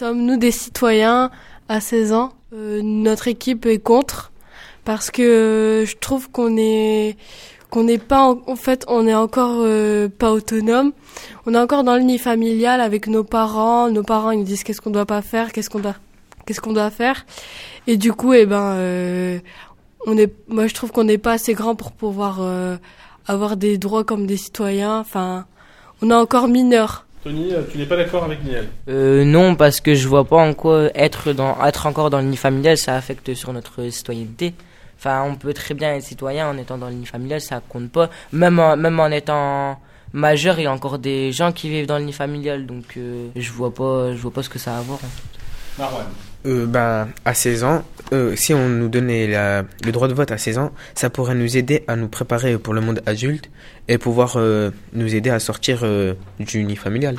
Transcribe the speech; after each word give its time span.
Sommes-nous 0.00 0.38
des 0.38 0.50
citoyens 0.50 1.30
à 1.68 1.78
16 1.78 2.14
ans 2.14 2.32
Euh, 2.54 2.80
Notre 2.82 3.28
équipe 3.28 3.66
est 3.66 3.80
contre 3.80 4.32
parce 4.86 5.10
que 5.10 5.84
je 5.86 5.94
trouve 5.98 6.30
qu'on 6.30 6.56
est 6.56 7.18
qu'on 7.68 7.84
n'est 7.84 7.98
pas 7.98 8.22
en, 8.22 8.56
fait 8.56 8.86
on 8.88 9.06
est 9.06 9.14
encore 9.14 9.58
euh, 9.60 10.08
pas 10.08 10.32
autonome. 10.32 10.92
On 11.44 11.52
est 11.52 11.58
encore 11.58 11.84
dans 11.84 11.96
le 11.96 12.00
nid 12.00 12.16
familial 12.16 12.80
avec 12.80 13.08
nos 13.08 13.24
parents. 13.24 13.90
Nos 13.90 14.02
parents 14.02 14.30
ils 14.30 14.38
nous 14.38 14.44
disent 14.46 14.64
qu'est-ce 14.64 14.80
qu'on 14.80 14.88
doit 14.88 15.04
pas 15.04 15.20
faire, 15.20 15.52
qu'est-ce 15.52 15.68
qu'on 15.68 15.80
doit 15.80 15.96
qu'est-ce 16.46 16.62
qu'on 16.62 16.72
doit 16.72 16.90
faire. 16.90 17.26
Et 17.86 17.98
du 17.98 18.14
coup 18.14 18.32
eh 18.32 18.46
ben 18.46 18.72
euh, 18.76 19.38
on 20.06 20.16
est 20.16 20.32
moi 20.48 20.66
je 20.66 20.72
trouve 20.72 20.92
qu'on 20.92 21.04
n'est 21.04 21.18
pas 21.18 21.32
assez 21.32 21.52
grand 21.52 21.74
pour 21.74 21.92
pouvoir 21.92 22.40
avoir 23.26 23.58
des 23.58 23.76
droits 23.76 24.04
comme 24.04 24.26
des 24.26 24.38
citoyens. 24.38 24.98
Enfin, 24.98 25.44
on 26.00 26.10
est 26.10 26.14
encore 26.14 26.48
mineur. 26.48 27.04
Tony, 27.22 27.52
euh, 27.52 27.62
tu 27.70 27.76
n'es 27.76 27.84
pas 27.84 27.96
d'accord 27.96 28.24
avec 28.24 28.42
Niel? 28.42 28.68
Euh, 28.88 29.24
non, 29.24 29.54
parce 29.54 29.80
que 29.80 29.94
je 29.94 30.08
vois 30.08 30.24
pas 30.24 30.36
en 30.36 30.54
quoi 30.54 30.88
être 30.94 31.32
dans 31.32 31.62
être 31.64 31.86
encore 31.86 32.08
dans 32.08 32.18
le 32.18 32.24
nid 32.24 32.36
familial, 32.36 32.78
ça 32.78 32.96
affecte 32.96 33.34
sur 33.34 33.52
notre 33.52 33.88
citoyenneté. 33.90 34.54
Enfin, 34.98 35.22
on 35.26 35.34
peut 35.34 35.52
très 35.52 35.74
bien 35.74 35.94
être 35.94 36.02
citoyen 36.02 36.48
en 36.48 36.56
étant 36.56 36.78
dans 36.78 36.88
le 36.88 36.94
nid 36.94 37.06
familial, 37.06 37.40
ça 37.40 37.60
compte 37.66 37.90
pas. 37.90 38.08
Même 38.32 38.58
en, 38.58 38.76
même 38.76 38.98
en 39.00 39.08
étant 39.08 39.78
majeur, 40.12 40.58
il 40.58 40.64
y 40.64 40.66
a 40.66 40.72
encore 40.72 40.98
des 40.98 41.30
gens 41.32 41.52
qui 41.52 41.68
vivent 41.68 41.86
dans 41.86 41.98
le 41.98 42.04
nid 42.04 42.12
familial, 42.12 42.64
donc 42.66 42.96
euh, 42.96 43.28
je 43.36 43.50
vois 43.52 43.72
pas, 43.72 44.12
je 44.12 44.18
vois 44.18 44.32
pas 44.32 44.42
ce 44.42 44.48
que 44.48 44.58
ça 44.58 44.76
a 44.76 44.78
à 44.78 44.82
voir. 44.82 44.98
en 44.98 45.08
fait. 45.08 45.78
Marwan. 45.78 46.06
Euh, 46.46 46.64
bah, 46.66 47.06
à 47.26 47.34
16 47.34 47.64
ans, 47.64 47.84
euh, 48.14 48.34
si 48.34 48.54
on 48.54 48.68
nous 48.68 48.88
donnait 48.88 49.26
la- 49.26 49.62
le 49.84 49.92
droit 49.92 50.08
de 50.08 50.14
vote 50.14 50.30
à 50.30 50.38
16 50.38 50.56
ans, 50.58 50.72
ça 50.94 51.10
pourrait 51.10 51.34
nous 51.34 51.56
aider 51.58 51.84
à 51.86 51.96
nous 51.96 52.08
préparer 52.08 52.56
pour 52.56 52.72
le 52.72 52.80
monde 52.80 53.02
adulte 53.04 53.50
et 53.88 53.98
pouvoir 53.98 54.34
euh, 54.36 54.70
nous 54.94 55.14
aider 55.14 55.28
à 55.28 55.38
sortir 55.38 55.80
euh, 55.82 56.14
du 56.38 56.64
nid 56.64 56.76
familial. 56.76 57.16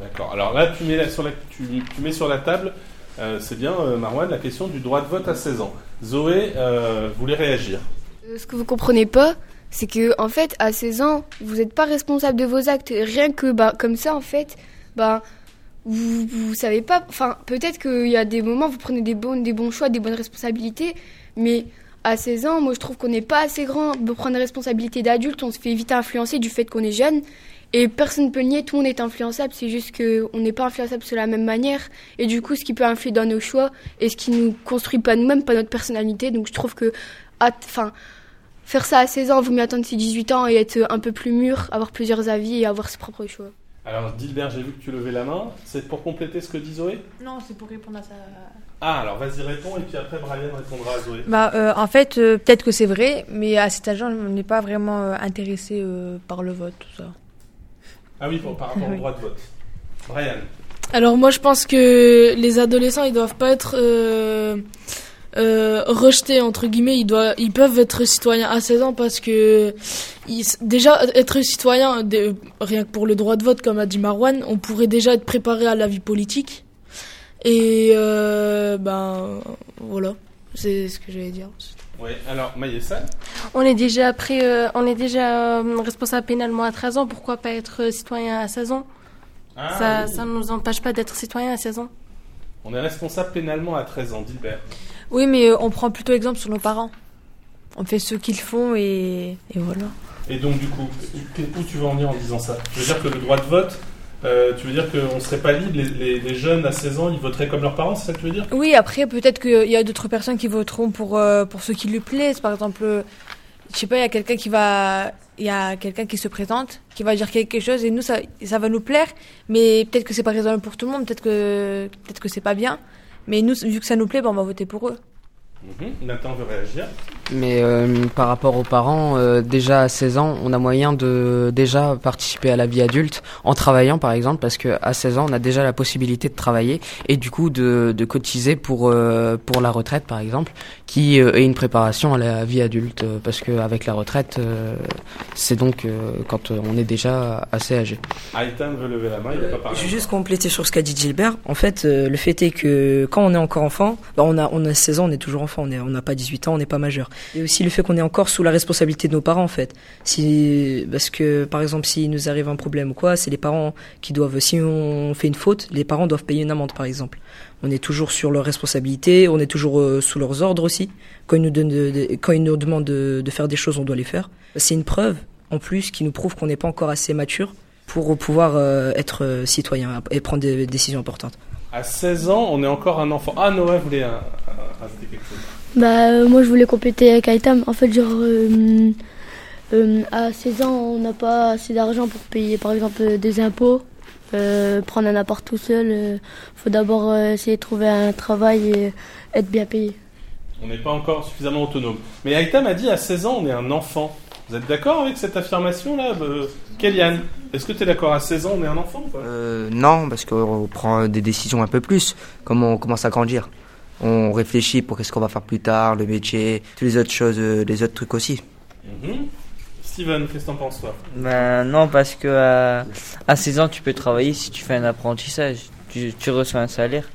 D'accord. 0.00 0.32
Alors 0.32 0.52
là, 0.52 0.72
tu 0.76 0.82
mets, 0.84 1.08
sur, 1.08 1.22
la, 1.22 1.30
tu, 1.50 1.62
tu 1.94 2.00
mets 2.00 2.10
sur 2.10 2.26
la 2.26 2.38
table, 2.38 2.72
euh, 3.20 3.38
c'est 3.40 3.56
bien, 3.58 3.72
euh, 3.78 3.96
Marwan, 3.96 4.28
la 4.28 4.38
question 4.38 4.66
du 4.66 4.80
droit 4.80 5.00
de 5.02 5.06
vote 5.06 5.28
à 5.28 5.34
16 5.36 5.60
ans. 5.60 5.72
Zoé 6.02 6.52
euh, 6.56 7.08
voulait 7.18 7.36
réagir. 7.36 7.78
Ce 8.36 8.46
que 8.46 8.56
vous 8.56 8.64
comprenez 8.64 9.06
pas, 9.06 9.34
c'est 9.70 9.86
que 9.86 10.12
en 10.20 10.28
fait, 10.28 10.56
à 10.58 10.72
16 10.72 11.02
ans, 11.02 11.24
vous 11.40 11.56
n'êtes 11.56 11.72
pas 11.74 11.84
responsable 11.84 12.36
de 12.38 12.46
vos 12.46 12.68
actes. 12.68 12.92
Rien 12.96 13.30
que 13.30 13.52
bah, 13.52 13.74
comme 13.78 13.94
ça, 13.96 14.14
en 14.16 14.20
fait, 14.20 14.56
bah, 14.96 15.22
vous, 15.84 16.26
vous 16.26 16.54
savez 16.54 16.82
pas. 16.82 17.04
Enfin, 17.08 17.38
peut-être 17.46 17.78
qu'il 17.78 18.08
y 18.08 18.16
a 18.16 18.24
des 18.24 18.42
moments, 18.42 18.68
vous 18.68 18.78
prenez 18.78 19.02
des 19.02 19.14
bons, 19.14 19.42
des 19.42 19.52
bons 19.52 19.70
choix, 19.70 19.88
des 19.88 20.00
bonnes 20.00 20.14
responsabilités, 20.14 20.94
mais 21.36 21.66
à 22.04 22.16
16 22.16 22.46
ans, 22.46 22.60
moi, 22.60 22.74
je 22.74 22.78
trouve 22.78 22.96
qu'on 22.96 23.08
n'est 23.08 23.20
pas 23.20 23.40
assez 23.44 23.64
grand 23.64 23.92
pour 23.92 24.16
prendre 24.16 24.34
des 24.34 24.40
responsabilités 24.40 25.02
d'adulte. 25.02 25.42
On 25.42 25.52
se 25.52 25.58
fait 25.58 25.74
vite 25.74 25.92
influencer 25.92 26.38
du 26.38 26.48
fait 26.48 26.64
qu'on 26.64 26.82
est 26.82 26.92
jeune. 26.92 27.22
Et 27.72 27.86
personne 27.86 28.26
ne 28.26 28.30
peut 28.30 28.40
nier, 28.40 28.64
tout 28.64 28.76
le 28.76 28.82
monde 28.82 28.90
est 28.90 29.00
influençable, 29.00 29.52
c'est 29.54 29.68
juste 29.68 29.96
qu'on 29.96 30.38
n'est 30.38 30.52
pas 30.52 30.66
influençable 30.66 31.04
de 31.08 31.16
la 31.16 31.28
même 31.28 31.44
manière. 31.44 31.80
Et 32.18 32.26
du 32.26 32.42
coup, 32.42 32.56
ce 32.56 32.64
qui 32.64 32.74
peut 32.74 32.84
influer 32.84 33.12
dans 33.12 33.26
nos 33.28 33.38
choix 33.38 33.70
et 34.00 34.08
ce 34.08 34.16
qui 34.16 34.32
nous 34.32 34.54
construit 34.64 34.98
pas 34.98 35.14
nous-mêmes, 35.14 35.44
pas 35.44 35.54
notre 35.54 35.68
personnalité. 35.68 36.32
Donc 36.32 36.48
je 36.48 36.52
trouve 36.52 36.74
que, 36.74 36.92
enfin, 37.40 37.92
faire 38.64 38.84
ça 38.84 38.98
à 38.98 39.06
16 39.06 39.30
ans, 39.30 39.40
vous 39.40 39.52
mieux 39.52 39.62
attendre 39.62 39.84
ses 39.84 39.94
18 39.94 40.32
ans 40.32 40.48
et 40.48 40.56
être 40.56 40.84
un 40.90 40.98
peu 40.98 41.12
plus 41.12 41.30
mûr, 41.30 41.68
avoir 41.70 41.92
plusieurs 41.92 42.28
avis 42.28 42.60
et 42.60 42.66
avoir 42.66 42.88
ses 42.88 42.98
propres 42.98 43.26
choix. 43.28 43.52
Alors, 43.90 44.12
Dilbert, 44.12 44.50
j'ai 44.50 44.62
vu 44.62 44.70
que 44.72 44.80
tu 44.82 44.92
levais 44.92 45.10
la 45.10 45.24
main. 45.24 45.46
C'est 45.64 45.88
pour 45.88 46.02
compléter 46.04 46.40
ce 46.40 46.48
que 46.48 46.58
dit 46.58 46.74
Zoé? 46.74 47.02
Non, 47.24 47.38
c'est 47.46 47.56
pour 47.58 47.68
répondre 47.68 47.98
à 47.98 48.02
ça. 48.02 48.10
Ah, 48.80 49.00
alors 49.00 49.18
vas-y, 49.18 49.42
réponds, 49.42 49.76
et 49.78 49.80
puis 49.80 49.96
après, 49.96 50.18
Brian 50.18 50.54
répondra 50.56 50.94
à 50.94 50.98
Zoé. 51.00 51.24
Bah, 51.26 51.50
euh, 51.54 51.72
en 51.76 51.86
fait, 51.88 52.16
euh, 52.16 52.38
peut-être 52.38 52.62
que 52.64 52.70
c'est 52.70 52.86
vrai, 52.86 53.26
mais 53.28 53.58
à 53.58 53.68
cet 53.68 53.88
âge-là, 53.88 54.06
on 54.06 54.28
n'est 54.30 54.44
pas 54.44 54.60
vraiment 54.60 55.02
euh, 55.02 55.14
intéressé 55.20 55.80
euh, 55.82 56.18
par 56.28 56.42
le 56.44 56.52
vote, 56.52 56.74
tout 56.78 57.02
ça. 57.02 57.08
Ah 58.20 58.28
oui, 58.28 58.38
pour- 58.38 58.56
par 58.56 58.68
rapport 58.74 58.88
au 58.88 58.94
droit 58.96 59.12
de 59.12 59.20
vote. 59.20 59.38
Brian. 60.08 60.34
Alors 60.92 61.16
moi 61.16 61.30
je 61.30 61.38
pense 61.38 61.66
que 61.66 62.34
les 62.36 62.58
adolescents 62.58 63.04
ils 63.04 63.12
doivent 63.12 63.36
pas 63.36 63.50
être 63.50 63.76
euh, 65.36 65.84
rejetés 65.86 66.40
entre 66.40 66.66
guillemets, 66.66 66.98
ils 66.98 67.04
doivent, 67.04 67.34
ils 67.38 67.52
peuvent 67.52 67.78
être 67.78 68.04
citoyens 68.04 68.48
à 68.50 68.60
16 68.60 68.82
ans 68.82 68.92
parce 68.92 69.20
que 69.20 69.74
ils- 70.28 70.44
déjà 70.60 71.00
être 71.14 71.40
citoyen 71.42 72.02
de- 72.02 72.34
rien 72.60 72.84
que 72.84 72.90
pour 72.90 73.06
le 73.06 73.14
droit 73.14 73.36
de 73.36 73.44
vote 73.44 73.62
comme 73.62 73.78
a 73.78 73.86
dit 73.86 73.98
Marwan, 73.98 74.42
on 74.46 74.56
pourrait 74.58 74.86
déjà 74.88 75.14
être 75.14 75.24
préparé 75.24 75.66
à 75.66 75.74
la 75.74 75.86
vie 75.86 76.00
politique 76.00 76.64
et 77.44 77.92
euh, 77.94 78.76
ben 78.78 79.40
voilà, 79.80 80.14
c'est 80.54 80.88
ce 80.88 80.98
que 80.98 81.12
j'allais 81.12 81.30
dire. 81.30 81.48
Oui, 82.02 82.10
alors, 82.30 82.52
Maïessa 82.56 83.02
On 83.54 83.60
est 83.60 83.74
déjà 83.74 84.12
prêt, 84.14 84.40
euh, 84.42 84.68
on 84.74 84.86
est 84.86 84.94
déjà 84.94 85.58
euh, 85.60 85.76
responsable 85.84 86.26
pénalement 86.26 86.62
à 86.64 86.72
13 86.72 86.96
ans. 86.96 87.06
Pourquoi 87.06 87.36
pas 87.36 87.50
être 87.50 87.82
euh, 87.82 87.90
citoyen 87.90 88.40
à 88.40 88.48
16 88.48 88.72
ans? 88.72 88.86
Ah, 89.54 89.78
Ça, 89.78 90.04
oui. 90.08 90.14
ça 90.16 90.24
ne 90.24 90.30
nous 90.32 90.50
empêche 90.50 90.80
pas 90.80 90.94
d'être 90.94 91.14
citoyen 91.14 91.52
à 91.52 91.56
16 91.58 91.78
ans. 91.78 91.88
On 92.64 92.72
est 92.74 92.80
responsable 92.80 93.32
pénalement 93.32 93.76
à 93.76 93.84
13 93.84 94.14
ans, 94.14 94.22
Dilbert. 94.22 94.60
Oui, 95.10 95.26
mais 95.26 95.48
euh, 95.50 95.56
on 95.60 95.70
prend 95.70 95.90
plutôt 95.90 96.12
exemple 96.12 96.38
sur 96.38 96.50
nos 96.50 96.58
parents. 96.58 96.90
On 97.76 97.84
fait 97.84 97.98
ce 97.98 98.14
qu'ils 98.14 98.38
font 98.38 98.74
et, 98.74 99.36
et 99.54 99.58
voilà. 99.58 99.86
Et 100.28 100.38
donc, 100.38 100.58
du 100.58 100.66
coup, 100.68 100.88
où 101.58 101.62
tu 101.64 101.76
veux 101.78 101.86
en 101.86 101.94
venir 101.94 102.10
en 102.10 102.14
disant 102.14 102.38
ça? 102.38 102.56
Tu 102.72 102.80
veux 102.80 102.84
dire 102.86 103.02
que 103.02 103.08
le 103.08 103.20
droit 103.20 103.36
de 103.36 103.42
vote, 103.42 103.78
euh, 104.24 104.52
tu 104.56 104.66
veux 104.66 104.72
dire 104.72 104.90
qu'on 104.90 105.16
ne 105.16 105.20
serait 105.20 105.38
pas 105.38 105.52
libre, 105.52 105.72
les, 105.74 105.84
les- 105.84 106.20
les 106.20 106.34
jeunes 106.34 106.64
à 106.66 106.72
16 106.72 106.98
ans, 107.00 107.10
ils 107.10 107.18
voteraient 107.18 107.48
comme 107.48 107.62
leurs 107.62 107.74
parents, 107.74 107.94
c'est 107.94 108.06
ça 108.06 108.12
que 108.12 108.18
tu 108.18 108.24
veux 108.26 108.30
dire? 108.32 108.46
Oui, 108.52 108.74
après, 108.74 109.06
peut-être 109.06 109.40
qu'il 109.40 109.68
y 109.70 109.76
a 109.76 109.82
d'autres 109.82 110.08
personnes 110.08 110.36
qui 110.38 110.46
voteront 110.48 110.90
pour, 110.90 111.16
euh, 111.16 111.44
pour 111.44 111.62
ceux 111.62 111.74
qui 111.74 111.88
lui 111.88 112.00
plaisent. 112.00 112.40
Par 112.40 112.52
exemple, 112.52 112.82
euh, 112.84 113.02
je 113.72 113.78
sais 113.78 113.86
pas, 113.86 113.96
il 113.96 114.00
y 114.00 114.04
a 114.04 114.08
quelqu'un 114.08 114.36
qui 114.36 114.48
va. 114.48 115.12
Il 115.38 115.46
y 115.46 115.50
a 115.50 115.76
quelqu'un 115.76 116.04
qui 116.04 116.18
se 116.18 116.28
présente, 116.28 116.82
qui 116.94 117.02
va 117.02 117.16
dire 117.16 117.30
quelque 117.30 117.60
chose, 117.60 117.82
et 117.82 117.90
nous, 117.90 118.02
ça, 118.02 118.18
ça 118.44 118.58
va 118.58 118.68
nous 118.68 118.80
plaire, 118.80 119.06
mais 119.48 119.86
peut-être 119.90 120.04
que 120.04 120.12
c'est 120.12 120.22
pas 120.22 120.32
raisonnable 120.32 120.60
pour 120.60 120.76
tout 120.76 120.84
le 120.84 120.92
monde, 120.92 121.06
peut-être 121.06 121.22
que, 121.22 121.88
peut-être 122.04 122.20
que 122.20 122.28
c'est 122.28 122.42
pas 122.42 122.52
bien. 122.54 122.78
Mais 123.26 123.42
nous, 123.42 123.54
vu 123.54 123.80
que 123.80 123.86
ça 123.86 123.96
nous 123.96 124.06
plaît, 124.06 124.22
ben, 124.22 124.30
on 124.30 124.34
va 124.34 124.42
voter 124.42 124.66
pour 124.66 124.88
eux. 124.88 124.98
Mhm. 125.62 126.06
Nathan 126.06 126.34
veut 126.34 126.44
réagir. 126.44 126.86
Mais 127.32 127.62
euh, 127.62 128.06
par 128.14 128.28
rapport 128.28 128.56
aux 128.56 128.62
parents, 128.62 129.16
euh, 129.16 129.40
déjà 129.40 129.82
à 129.82 129.88
16 129.88 130.18
ans, 130.18 130.36
on 130.42 130.52
a 130.52 130.58
moyen 130.58 130.92
de 130.92 131.50
déjà 131.54 131.96
participer 132.00 132.50
à 132.50 132.56
la 132.56 132.66
vie 132.66 132.82
adulte 132.82 133.22
en 133.44 133.54
travaillant 133.54 133.98
par 133.98 134.12
exemple, 134.12 134.40
parce 134.40 134.56
que 134.56 134.78
à 134.82 134.92
16 134.92 135.18
ans, 135.18 135.26
on 135.28 135.32
a 135.32 135.38
déjà 135.38 135.62
la 135.62 135.72
possibilité 135.72 136.28
de 136.28 136.34
travailler 136.34 136.80
et 137.08 137.16
du 137.16 137.30
coup 137.30 137.50
de, 137.50 137.94
de 137.96 138.04
cotiser 138.04 138.56
pour 138.56 138.90
euh, 138.90 139.36
pour 139.44 139.60
la 139.60 139.70
retraite 139.70 140.04
par 140.06 140.18
exemple, 140.18 140.52
qui 140.86 141.20
euh, 141.20 141.32
est 141.34 141.44
une 141.44 141.54
préparation 141.54 142.14
à 142.14 142.18
la 142.18 142.44
vie 142.44 142.62
adulte, 142.62 143.04
euh, 143.04 143.18
parce 143.22 143.40
que 143.40 143.58
avec 143.58 143.86
la 143.86 143.92
retraite, 143.92 144.36
euh, 144.38 144.74
c'est 145.34 145.56
donc 145.56 145.84
euh, 145.84 146.12
quand 146.28 146.50
on 146.50 146.76
est 146.76 146.84
déjà 146.84 147.46
assez 147.52 147.76
âgé. 147.76 147.98
Aïtan 148.34 148.72
veut 148.74 148.88
lever 148.88 149.08
la 149.08 149.20
main, 149.20 149.30
il 149.34 149.40
n'a 149.40 149.48
pas 149.48 149.58
parlé. 149.58 149.78
Je 149.78 149.84
vais 149.84 149.88
juste 149.88 150.10
compléter 150.10 150.48
sur 150.48 150.66
ce 150.66 150.72
qu'a 150.72 150.82
dit 150.82 150.94
Gilbert. 150.96 151.36
En 151.44 151.54
fait, 151.54 151.84
euh, 151.84 152.08
le 152.08 152.16
fait 152.16 152.42
est 152.42 152.50
que 152.50 153.06
quand 153.10 153.22
on 153.22 153.34
est 153.34 153.38
encore 153.38 153.62
enfant, 153.62 153.98
bah, 154.16 154.24
on, 154.26 154.36
a, 154.38 154.48
on 154.52 154.64
a 154.64 154.74
16 154.74 155.00
ans, 155.00 155.06
on 155.08 155.10
est 155.12 155.18
toujours 155.18 155.42
enfant, 155.42 155.62
on 155.62 155.66
n'est 155.68 155.80
on 155.80 155.86
n'a 155.86 156.02
pas 156.02 156.14
18 156.14 156.48
ans, 156.48 156.54
on 156.54 156.58
n'est 156.58 156.66
pas 156.66 156.78
majeur. 156.78 157.08
Et 157.34 157.42
aussi 157.42 157.62
le 157.62 157.70
fait 157.70 157.82
qu'on 157.82 157.96
est 157.96 158.02
encore 158.02 158.28
sous 158.28 158.42
la 158.42 158.50
responsabilité 158.50 159.08
de 159.08 159.12
nos 159.12 159.20
parents, 159.20 159.42
en 159.42 159.48
fait. 159.48 159.74
Parce 160.90 161.10
que, 161.10 161.44
par 161.44 161.62
exemple, 161.62 161.86
s'il 161.86 162.10
nous 162.10 162.28
arrive 162.28 162.48
un 162.48 162.56
problème 162.56 162.90
ou 162.90 162.94
quoi, 162.94 163.16
c'est 163.16 163.30
les 163.30 163.36
parents 163.36 163.74
qui 164.00 164.12
doivent, 164.12 164.38
si 164.40 164.60
on 164.60 165.14
fait 165.14 165.28
une 165.28 165.34
faute, 165.34 165.68
les 165.70 165.84
parents 165.84 166.06
doivent 166.06 166.24
payer 166.24 166.42
une 166.42 166.50
amende, 166.50 166.72
par 166.72 166.86
exemple. 166.86 167.18
On 167.62 167.70
est 167.70 167.82
toujours 167.82 168.10
sur 168.10 168.30
leur 168.30 168.44
responsabilité, 168.44 169.28
on 169.28 169.38
est 169.38 169.46
toujours 169.46 169.80
euh, 169.80 170.00
sous 170.00 170.18
leurs 170.18 170.42
ordres 170.42 170.62
aussi. 170.62 170.90
Quand 171.26 171.36
ils 171.36 171.42
nous, 171.42 172.56
demandent 172.56 172.84
de, 172.84 173.22
faire 173.30 173.48
des 173.48 173.56
choses, 173.56 173.78
on 173.78 173.84
doit 173.84 173.96
les 173.96 174.04
faire. 174.04 174.30
C'est 174.56 174.74
une 174.74 174.84
preuve, 174.84 175.16
en 175.50 175.58
plus, 175.58 175.90
qui 175.90 176.04
nous 176.04 176.12
prouve 176.12 176.34
qu'on 176.34 176.46
n'est 176.46 176.56
pas 176.56 176.68
encore 176.68 176.88
assez 176.88 177.14
mature 177.14 177.54
pour 177.86 178.16
pouvoir 178.16 178.52
euh, 178.54 178.92
être 178.94 179.24
euh, 179.24 179.46
citoyen 179.46 180.02
et 180.10 180.20
prendre 180.20 180.40
des 180.40 180.66
décisions 180.66 181.00
importantes. 181.00 181.36
À 181.72 181.84
16 181.84 182.30
ans, 182.30 182.48
on 182.50 182.62
est 182.64 182.66
encore 182.66 182.98
un 182.98 183.12
enfant. 183.12 183.32
Ah, 183.36 183.50
Noah 183.52 183.78
voulait 183.78 184.02
euh, 184.02 184.08
euh, 184.08 184.52
rajouter 184.80 185.06
quelque 185.06 185.24
chose. 185.24 185.38
Bah, 185.76 186.10
euh, 186.10 186.28
moi, 186.28 186.42
je 186.42 186.48
voulais 186.48 186.66
compléter 186.66 187.12
avec 187.12 187.28
Aitam. 187.28 187.62
En 187.66 187.72
fait, 187.72 187.92
genre, 187.92 188.10
euh, 188.10 188.92
euh, 189.72 190.02
à 190.10 190.32
16 190.32 190.62
ans, 190.62 190.72
on 190.72 190.98
n'a 190.98 191.12
pas 191.12 191.52
assez 191.52 191.74
d'argent 191.74 192.08
pour 192.08 192.20
payer, 192.22 192.58
par 192.58 192.72
exemple, 192.72 193.18
des 193.18 193.40
impôts, 193.40 193.82
euh, 194.34 194.82
prendre 194.82 195.08
un 195.08 195.16
appart 195.16 195.44
tout 195.44 195.58
seul. 195.58 195.86
Il 195.86 196.20
faut 196.56 196.70
d'abord 196.70 197.10
euh, 197.10 197.34
essayer 197.34 197.56
de 197.56 197.60
trouver 197.60 197.88
un 197.88 198.12
travail 198.12 198.70
et 198.70 198.92
être 199.32 199.48
bien 199.48 199.64
payé. 199.64 199.96
On 200.62 200.66
n'est 200.66 200.78
pas 200.78 200.90
encore 200.90 201.24
suffisamment 201.24 201.62
autonome. 201.62 201.96
Mais 202.24 202.34
Aïta 202.34 202.60
m'a 202.60 202.74
dit 202.74 202.90
à 202.90 202.96
16 202.96 203.26
ans, 203.26 203.38
on 203.40 203.46
est 203.46 203.52
un 203.52 203.70
enfant. 203.70 204.16
Vous 204.48 204.56
êtes 204.56 204.66
d'accord 204.66 205.02
avec 205.02 205.16
cette 205.16 205.36
affirmation-là 205.36 206.14
Kéliane, 206.76 207.20
est-ce 207.52 207.64
que 207.66 207.72
tu 207.72 207.84
es 207.84 207.86
d'accord 207.86 208.12
À 208.12 208.20
16 208.20 208.46
ans, 208.46 208.52
on 208.58 208.64
est 208.64 208.66
un 208.66 208.76
enfant 208.76 209.04
ou 209.06 209.08
pas? 209.08 209.18
Euh, 209.18 209.70
non, 209.70 210.08
parce 210.08 210.24
qu'on 210.24 210.68
prend 210.72 211.06
des 211.06 211.20
décisions 211.20 211.62
un 211.62 211.68
peu 211.68 211.80
plus, 211.80 212.16
comme 212.42 212.64
on 212.64 212.76
commence 212.76 213.04
à 213.04 213.10
grandir? 213.10 213.48
On 214.02 214.32
réfléchit 214.32 214.82
pour 214.82 214.96
qu'est-ce 214.96 215.12
qu'on 215.12 215.20
va 215.20 215.28
faire 215.28 215.42
plus 215.42 215.60
tard, 215.60 215.94
le 215.94 216.06
métier, 216.06 216.62
toutes 216.76 216.88
les 216.88 216.96
autres 216.96 217.10
choses, 217.10 217.38
euh, 217.38 217.64
les 217.64 217.82
autres 217.82 217.94
trucs 217.94 218.14
aussi. 218.14 218.42
Mhm. 218.84 219.26
Steven, 219.82 220.26
qu'est-ce 220.28 220.44
que 220.44 220.50
t'en 220.50 220.56
penses 220.56 220.80
toi? 220.80 220.94
Ben 221.16 221.64
non, 221.64 221.88
parce 221.88 222.14
que 222.14 222.28
à, 222.28 222.86
à 223.26 223.36
16 223.36 223.60
ans, 223.60 223.68
tu 223.68 223.82
peux 223.82 223.92
travailler 223.92 224.32
si 224.32 224.50
tu 224.50 224.64
fais 224.64 224.76
un 224.76 224.84
apprentissage. 224.84 225.68
Tu, 225.90 226.14
tu 226.18 226.30
reçois 226.30 226.60
un 226.60 226.68
salaire. 226.68 227.08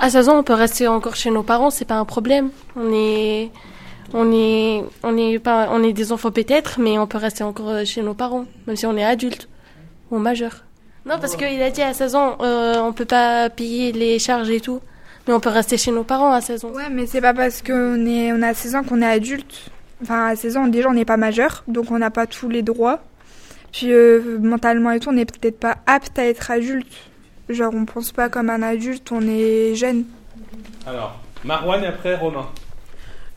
À 0.00 0.10
16 0.10 0.28
ans, 0.28 0.38
on 0.38 0.42
peut 0.42 0.54
rester 0.54 0.86
encore 0.86 1.16
chez 1.16 1.30
nos 1.30 1.42
parents, 1.42 1.70
c'est 1.70 1.86
pas 1.86 1.96
un 1.96 2.04
problème. 2.04 2.50
On 2.76 2.92
est, 2.92 3.50
on 4.12 4.30
est, 4.32 4.84
on 5.02 5.16
est 5.16 5.38
pas, 5.38 5.68
on 5.70 5.82
est 5.82 5.94
des 5.94 6.12
enfants 6.12 6.30
peut-être, 6.30 6.78
mais 6.78 6.98
on 6.98 7.06
peut 7.06 7.18
rester 7.18 7.42
encore 7.44 7.84
chez 7.86 8.02
nos 8.02 8.14
parents, 8.14 8.44
même 8.66 8.76
si 8.76 8.84
on 8.84 8.96
est 8.96 9.04
adulte 9.04 9.48
ou 10.10 10.18
majeur. 10.18 10.64
Non, 11.06 11.18
parce 11.18 11.36
qu'il 11.36 11.62
a 11.62 11.70
dit 11.70 11.80
à 11.80 11.94
16 11.94 12.14
ans, 12.14 12.36
euh, 12.42 12.76
on 12.80 12.92
peut 12.92 13.06
pas 13.06 13.48
payer 13.48 13.92
les 13.92 14.18
charges 14.18 14.50
et 14.50 14.60
tout. 14.60 14.80
Mais 15.28 15.34
on 15.34 15.40
peut 15.40 15.50
rester 15.50 15.76
chez 15.76 15.92
nos 15.92 16.04
parents 16.04 16.32
à 16.32 16.40
16 16.40 16.64
ans. 16.64 16.70
Ouais, 16.70 16.88
mais 16.90 17.06
c'est 17.06 17.20
pas 17.20 17.34
parce 17.34 17.60
qu'on 17.60 18.06
est, 18.06 18.32
on 18.32 18.40
a 18.40 18.54
16 18.54 18.76
ans 18.76 18.82
qu'on 18.82 19.02
est 19.02 19.06
adulte. 19.06 19.70
Enfin, 20.02 20.28
à 20.28 20.34
16 20.34 20.56
ans, 20.56 20.66
déjà, 20.68 20.88
on 20.88 20.94
n'est 20.94 21.04
pas 21.04 21.18
majeur, 21.18 21.64
donc 21.68 21.90
on 21.90 21.98
n'a 21.98 22.10
pas 22.10 22.26
tous 22.26 22.48
les 22.48 22.62
droits. 22.62 23.00
Puis, 23.70 23.92
euh, 23.92 24.38
mentalement 24.40 24.90
et 24.90 25.00
tout, 25.00 25.10
on 25.10 25.12
n'est 25.12 25.26
peut-être 25.26 25.60
pas 25.60 25.76
apte 25.84 26.18
à 26.18 26.24
être 26.24 26.50
adulte. 26.50 26.90
Genre, 27.50 27.74
on 27.74 27.84
pense 27.84 28.10
pas 28.12 28.30
comme 28.30 28.48
un 28.48 28.62
adulte, 28.62 29.12
on 29.12 29.20
est 29.28 29.74
jeune. 29.74 30.04
Alors, 30.86 31.20
Marwan 31.44 31.84
et 31.84 31.88
après 31.88 32.14
Romain. 32.16 32.46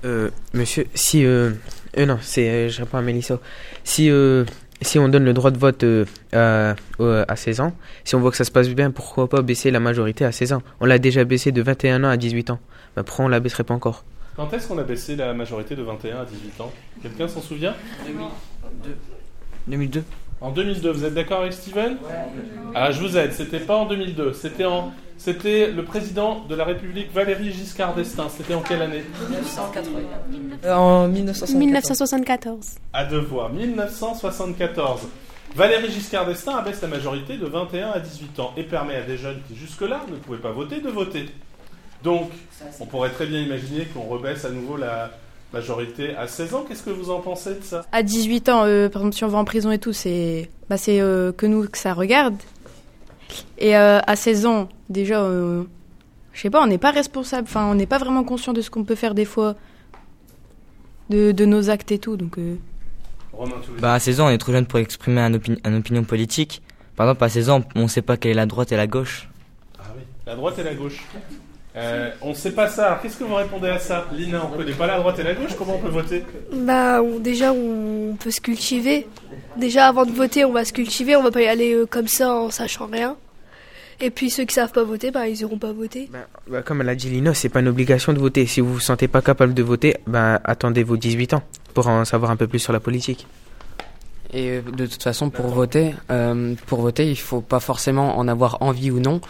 Euh, 0.05 0.29
monsieur, 0.53 0.87
si... 0.93 1.25
Euh, 1.25 1.51
euh, 1.97 2.05
non, 2.05 2.19
c'est, 2.21 2.49
euh, 2.49 2.69
je 2.69 2.83
réponds 2.83 2.99
à 2.99 3.01
Mélissa. 3.01 3.37
Si, 3.83 4.09
euh, 4.09 4.45
si 4.81 4.99
on 4.99 5.07
donne 5.09 5.25
le 5.25 5.33
droit 5.33 5.51
de 5.51 5.57
vote 5.57 5.83
euh, 5.83 6.05
à, 6.33 6.75
euh, 6.99 7.25
à 7.27 7.35
16 7.35 7.61
ans, 7.61 7.73
si 8.03 8.15
on 8.15 8.19
voit 8.19 8.31
que 8.31 8.37
ça 8.37 8.43
se 8.43 8.51
passe 8.51 8.69
bien, 8.69 8.91
pourquoi 8.91 9.29
pas 9.29 9.41
baisser 9.41 9.71
la 9.71 9.79
majorité 9.79 10.25
à 10.25 10.31
16 10.31 10.53
ans? 10.53 10.63
On 10.79 10.85
l'a 10.85 10.99
déjà 10.99 11.23
baissé 11.23 11.51
de 11.51 11.61
21 11.61 12.03
ans 12.03 12.09
à 12.09 12.17
18 12.17 12.49
ans. 12.49 12.59
Bah, 12.95 13.03
pourquoi 13.03 13.25
on 13.25 13.27
la 13.27 13.39
baisserait 13.39 13.63
pas 13.63 13.73
encore? 13.73 14.03
Quand 14.35 14.51
est-ce 14.53 14.67
qu'on 14.67 14.77
a 14.77 14.83
baissé 14.83 15.15
la 15.15 15.33
majorité 15.33 15.75
de 15.75 15.83
21 15.83 16.21
à 16.21 16.25
18 16.25 16.61
ans? 16.61 16.71
Quelqu'un 17.01 17.27
s'en 17.27 17.41
souvient? 17.41 17.75
2002. 19.67 20.03
En 20.41 20.49
2002, 20.49 20.91
vous 20.91 21.05
êtes 21.05 21.13
d'accord 21.13 21.41
avec 21.41 21.53
Steven? 21.53 21.97
Ah, 22.73 22.91
je 22.91 22.99
vous 22.99 23.15
aide, 23.15 23.31
c'était 23.31 23.59
pas 23.59 23.75
en 23.75 23.85
2002, 23.85 24.33
c'était 24.33 24.65
en... 24.65 24.91
C'était 25.17 25.69
le 25.69 25.83
président 25.83 26.45
de 26.49 26.55
la 26.55 26.65
République 26.65 27.13
Valéry 27.13 27.51
Giscard 27.51 27.93
d'Estaing. 27.93 28.27
C'était 28.29 28.55
en 28.55 28.61
quelle 28.61 28.81
année? 28.81 29.03
Euh, 30.65 30.73
en 30.73 31.07
1974. 31.07 31.59
1974. 31.59 32.75
À 32.91 33.05
deux 33.05 33.19
voix, 33.19 33.49
1974. 33.49 35.01
Valéry 35.55 35.91
Giscard 35.91 36.25
d'Estaing 36.25 36.57
abaisse 36.57 36.81
la 36.81 36.87
majorité 36.87 37.37
de 37.37 37.45
21 37.45 37.91
à 37.91 37.99
18 37.99 38.39
ans 38.39 38.51
et 38.57 38.63
permet 38.63 38.95
à 38.95 39.03
des 39.03 39.17
jeunes 39.17 39.41
qui 39.47 39.55
jusque-là 39.55 40.01
ne 40.09 40.15
pouvaient 40.15 40.39
pas 40.39 40.53
voter 40.53 40.79
de 40.79 40.89
voter. 40.89 41.27
Donc, 42.03 42.31
on 42.79 42.87
pourrait 42.87 43.11
très 43.11 43.27
bien 43.27 43.41
imaginer 43.41 43.85
qu'on 43.85 44.05
rebaisse 44.05 44.43
à 44.43 44.49
nouveau 44.49 44.75
la 44.75 45.11
majorité 45.53 46.15
à 46.15 46.27
16 46.27 46.53
ans. 46.55 46.65
Qu'est-ce 46.67 46.83
que 46.83 46.89
vous 46.89 47.09
en 47.11 47.19
pensez 47.19 47.55
de 47.55 47.63
ça? 47.63 47.85
À 47.91 48.03
18 48.03 48.49
ans, 48.49 48.63
euh, 48.65 48.89
par 48.89 49.01
exemple, 49.01 49.15
si 49.15 49.23
on 49.23 49.27
va 49.27 49.37
en 49.37 49.45
prison 49.45 49.71
et 49.71 49.79
tout, 49.79 49.93
c'est 49.93 50.49
bah, 50.69 50.77
c'est 50.77 50.99
euh, 51.01 51.31
que 51.31 51.45
nous 51.45 51.67
que 51.67 51.77
ça 51.77 51.93
regarde. 51.93 52.35
Et 53.57 53.75
euh, 53.77 53.99
à 54.05 54.15
16 54.15 54.45
ans, 54.45 54.69
déjà, 54.89 55.21
euh, 55.21 55.63
je 56.33 56.41
sais 56.41 56.49
pas, 56.49 56.61
on 56.63 56.67
n'est 56.67 56.77
pas 56.77 56.91
responsable. 56.91 57.47
Enfin, 57.49 57.65
on 57.65 57.75
n'est 57.75 57.85
pas 57.85 57.97
vraiment 57.97 58.23
conscient 58.23 58.53
de 58.53 58.61
ce 58.61 58.69
qu'on 58.69 58.83
peut 58.83 58.95
faire 58.95 59.13
des 59.13 59.25
fois, 59.25 59.55
de, 61.09 61.31
de 61.31 61.45
nos 61.45 61.69
actes 61.69 61.91
et 61.91 61.99
tout. 61.99 62.17
Donc, 62.17 62.37
euh, 62.37 62.55
Romain, 63.33 63.55
Bah, 63.79 63.93
à 63.93 63.99
16 63.99 64.19
ans, 64.19 64.27
on 64.27 64.29
est 64.29 64.37
trop 64.37 64.51
jeune 64.51 64.65
pour 64.65 64.79
exprimer 64.79 65.21
un, 65.21 65.33
opini- 65.33 65.59
un 65.63 65.77
opinion 65.77 66.03
politique. 66.03 66.61
Par 66.95 67.07
exemple, 67.07 67.23
à 67.23 67.29
16 67.29 67.49
ans, 67.49 67.61
on 67.75 67.87
sait 67.87 68.01
pas 68.01 68.17
quelle 68.17 68.31
est 68.31 68.35
la 68.35 68.45
droite 68.45 68.71
et 68.73 68.77
la 68.77 68.87
gauche. 68.87 69.29
Ah 69.79 69.83
oui, 69.95 70.03
la 70.27 70.35
droite 70.35 70.59
et 70.59 70.63
la 70.63 70.73
gauche. 70.75 71.03
Euh, 71.75 72.09
on 72.21 72.29
ne 72.29 72.33
sait 72.33 72.51
pas 72.51 72.67
ça. 72.67 72.99
Qu'est-ce 73.01 73.15
que 73.17 73.23
vous 73.23 73.35
répondez 73.35 73.69
à 73.69 73.79
ça 73.79 74.05
Lina, 74.13 74.41
on 74.45 74.51
ne 74.51 74.57
connaît 74.57 74.75
pas 74.75 74.87
la 74.87 74.97
droite 74.99 75.17
et 75.19 75.23
la 75.23 75.33
gauche. 75.33 75.51
Comment 75.57 75.75
on 75.75 75.79
peut 75.79 75.87
voter? 75.89 76.23
Bah, 76.53 77.01
on- 77.01 77.19
déjà, 77.19 77.53
on 77.53 78.15
peut 78.19 78.31
se 78.31 78.41
cultiver. 78.41 79.07
Déjà, 79.57 79.87
avant 79.87 80.05
de 80.05 80.11
voter, 80.11 80.43
on 80.43 80.51
va 80.51 80.65
se 80.65 80.73
cultiver. 80.73 81.15
On 81.15 81.23
va 81.23 81.31
pas 81.31 81.41
y 81.41 81.47
aller 81.47 81.73
euh, 81.73 81.85
comme 81.85 82.07
ça 82.09 82.33
en 82.33 82.49
sachant 82.51 82.87
rien. 82.87 83.15
Et 84.01 84.09
puis, 84.09 84.29
ceux 84.29 84.43
qui 84.45 84.55
savent 84.55 84.71
pas 84.71 84.83
voter, 84.83 85.11
bah, 85.11 85.27
ils 85.29 85.39
iront 85.41 85.59
pas 85.59 85.71
voter. 85.71 86.09
Bah, 86.47 86.61
Comme 86.63 86.81
elle 86.81 86.89
a 86.89 86.95
dit 86.95 87.09
Lina, 87.09 87.33
c'est 87.33 87.49
pas 87.49 87.59
une 87.61 87.67
obligation 87.69 88.11
de 88.11 88.19
voter. 88.19 88.45
Si 88.47 88.59
vous 88.59 88.73
vous 88.73 88.79
sentez 88.81 89.07
pas 89.07 89.21
capable 89.21 89.53
de 89.53 89.63
voter, 89.63 89.95
bah, 90.07 90.41
attendez 90.43 90.83
vos 90.83 90.97
18 90.97 91.35
ans 91.35 91.43
pour 91.73 91.87
en 91.87 92.03
savoir 92.03 92.31
un 92.31 92.35
peu 92.35 92.47
plus 92.47 92.59
sur 92.59 92.73
la 92.73 92.79
politique. 92.81 93.27
Et 94.33 94.49
euh, 94.57 94.61
de 94.61 94.85
toute 94.87 95.03
façon, 95.03 95.29
pour 95.29 95.47
voter, 95.47 95.93
euh, 96.09 96.53
pour 96.65 96.81
voter, 96.81 97.09
il 97.09 97.15
faut 97.17 97.41
pas 97.41 97.59
forcément 97.59 98.17
en 98.17 98.27
avoir 98.27 98.57
envie 98.61 98.89
ou 98.91 98.99
non. 98.99 99.21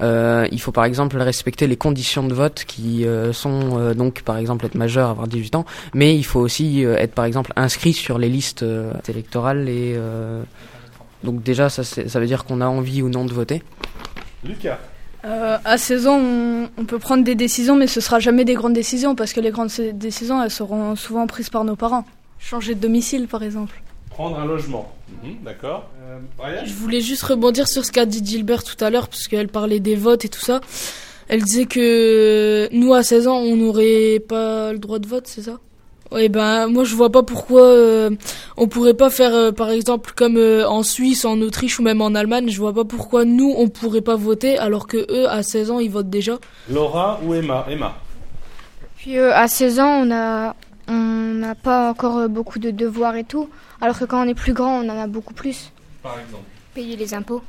Euh, 0.00 0.46
il 0.52 0.60
faut 0.60 0.70
par 0.72 0.84
exemple 0.84 1.16
respecter 1.18 1.66
les 1.66 1.76
conditions 1.76 2.22
de 2.22 2.34
vote 2.34 2.64
qui 2.66 3.04
euh, 3.04 3.32
sont 3.32 3.78
euh, 3.78 3.94
donc 3.94 4.22
par 4.22 4.36
exemple 4.36 4.64
être 4.66 4.76
majeur, 4.76 5.10
avoir 5.10 5.26
18 5.26 5.56
ans, 5.56 5.66
mais 5.92 6.16
il 6.16 6.22
faut 6.22 6.40
aussi 6.40 6.84
euh, 6.84 6.96
être 6.96 7.14
par 7.14 7.24
exemple 7.24 7.52
inscrit 7.56 7.92
sur 7.92 8.18
les 8.18 8.28
listes 8.28 8.62
euh, 8.62 8.92
électorales 9.08 9.68
et 9.68 9.94
euh, 9.96 10.42
donc 11.24 11.42
déjà 11.42 11.68
ça, 11.68 11.82
ça 11.82 12.20
veut 12.20 12.26
dire 12.26 12.44
qu'on 12.44 12.60
a 12.60 12.66
envie 12.66 13.02
ou 13.02 13.08
non 13.08 13.24
de 13.24 13.32
voter. 13.32 13.62
Lucas. 14.44 14.78
Euh, 15.24 15.58
à 15.64 15.78
16 15.78 16.06
ans, 16.06 16.18
on, 16.20 16.68
on 16.78 16.84
peut 16.84 17.00
prendre 17.00 17.24
des 17.24 17.34
décisions, 17.34 17.74
mais 17.74 17.88
ce 17.88 18.00
sera 18.00 18.20
jamais 18.20 18.44
des 18.44 18.54
grandes 18.54 18.72
décisions 18.72 19.16
parce 19.16 19.32
que 19.32 19.40
les 19.40 19.50
grandes 19.50 19.70
décisions, 19.94 20.40
elles 20.40 20.50
seront 20.50 20.94
souvent 20.94 21.26
prises 21.26 21.50
par 21.50 21.64
nos 21.64 21.74
parents. 21.74 22.04
Changer 22.38 22.76
de 22.76 22.80
domicile, 22.80 23.26
par 23.26 23.42
exemple. 23.42 23.82
Prendre 24.18 24.40
un 24.40 24.46
logement. 24.46 24.90
Mhm, 25.22 25.36
D'accord. 25.44 25.84
Euh, 26.02 26.64
Je 26.66 26.74
voulais 26.74 27.00
juste 27.00 27.22
rebondir 27.22 27.68
sur 27.68 27.84
ce 27.84 27.92
qu'a 27.92 28.04
dit 28.04 28.20
Gilbert 28.24 28.64
tout 28.64 28.74
à 28.84 28.90
l'heure, 28.90 29.06
parce 29.06 29.28
qu'elle 29.28 29.46
parlait 29.46 29.78
des 29.78 29.94
votes 29.94 30.24
et 30.24 30.28
tout 30.28 30.40
ça. 30.40 30.60
Elle 31.28 31.44
disait 31.44 31.66
que 31.66 32.68
nous, 32.72 32.94
à 32.94 33.04
16 33.04 33.28
ans, 33.28 33.36
on 33.36 33.54
n'aurait 33.54 34.18
pas 34.28 34.72
le 34.72 34.80
droit 34.80 34.98
de 34.98 35.06
vote, 35.06 35.28
c'est 35.28 35.42
ça? 35.42 35.60
Ouais, 36.10 36.28
ben, 36.28 36.66
moi, 36.66 36.82
je 36.82 36.96
vois 36.96 37.12
pas 37.12 37.22
pourquoi 37.22 37.62
euh, 37.62 38.10
on 38.56 38.66
pourrait 38.66 38.94
pas 38.94 39.08
faire, 39.08 39.32
euh, 39.36 39.52
par 39.52 39.70
exemple, 39.70 40.10
comme 40.16 40.36
euh, 40.36 40.68
en 40.68 40.82
Suisse, 40.82 41.24
en 41.24 41.40
Autriche 41.40 41.78
ou 41.78 41.84
même 41.84 42.02
en 42.02 42.12
Allemagne. 42.16 42.48
Je 42.50 42.58
vois 42.58 42.74
pas 42.74 42.84
pourquoi 42.84 43.24
nous, 43.24 43.54
on 43.56 43.68
pourrait 43.68 44.00
pas 44.00 44.16
voter, 44.16 44.58
alors 44.58 44.88
que 44.88 44.96
eux, 45.12 45.28
à 45.28 45.44
16 45.44 45.70
ans, 45.70 45.78
ils 45.78 45.90
votent 45.92 46.10
déjà. 46.10 46.38
Laura 46.68 47.20
ou 47.24 47.34
Emma? 47.34 47.66
Emma. 47.70 47.94
Puis 48.96 49.16
euh, 49.16 49.32
à 49.32 49.46
16 49.46 49.78
ans, 49.78 50.02
on 50.06 50.10
a 50.10 50.56
on 50.88 51.34
n'a 51.34 51.54
pas 51.54 51.90
encore 51.90 52.18
euh, 52.18 52.28
beaucoup 52.28 52.58
de 52.58 52.70
devoirs 52.70 53.16
et 53.16 53.24
tout, 53.24 53.48
alors 53.80 53.98
que 53.98 54.04
quand 54.04 54.24
on 54.24 54.28
est 54.28 54.34
plus 54.34 54.52
grand, 54.52 54.84
on 54.84 54.88
en 54.88 54.98
a 54.98 55.06
beaucoup 55.06 55.34
plus. 55.34 55.72
Par 56.02 56.18
exemple. 56.18 56.44
Payer 56.74 56.96
les 56.96 57.14
impôts. 57.14 57.42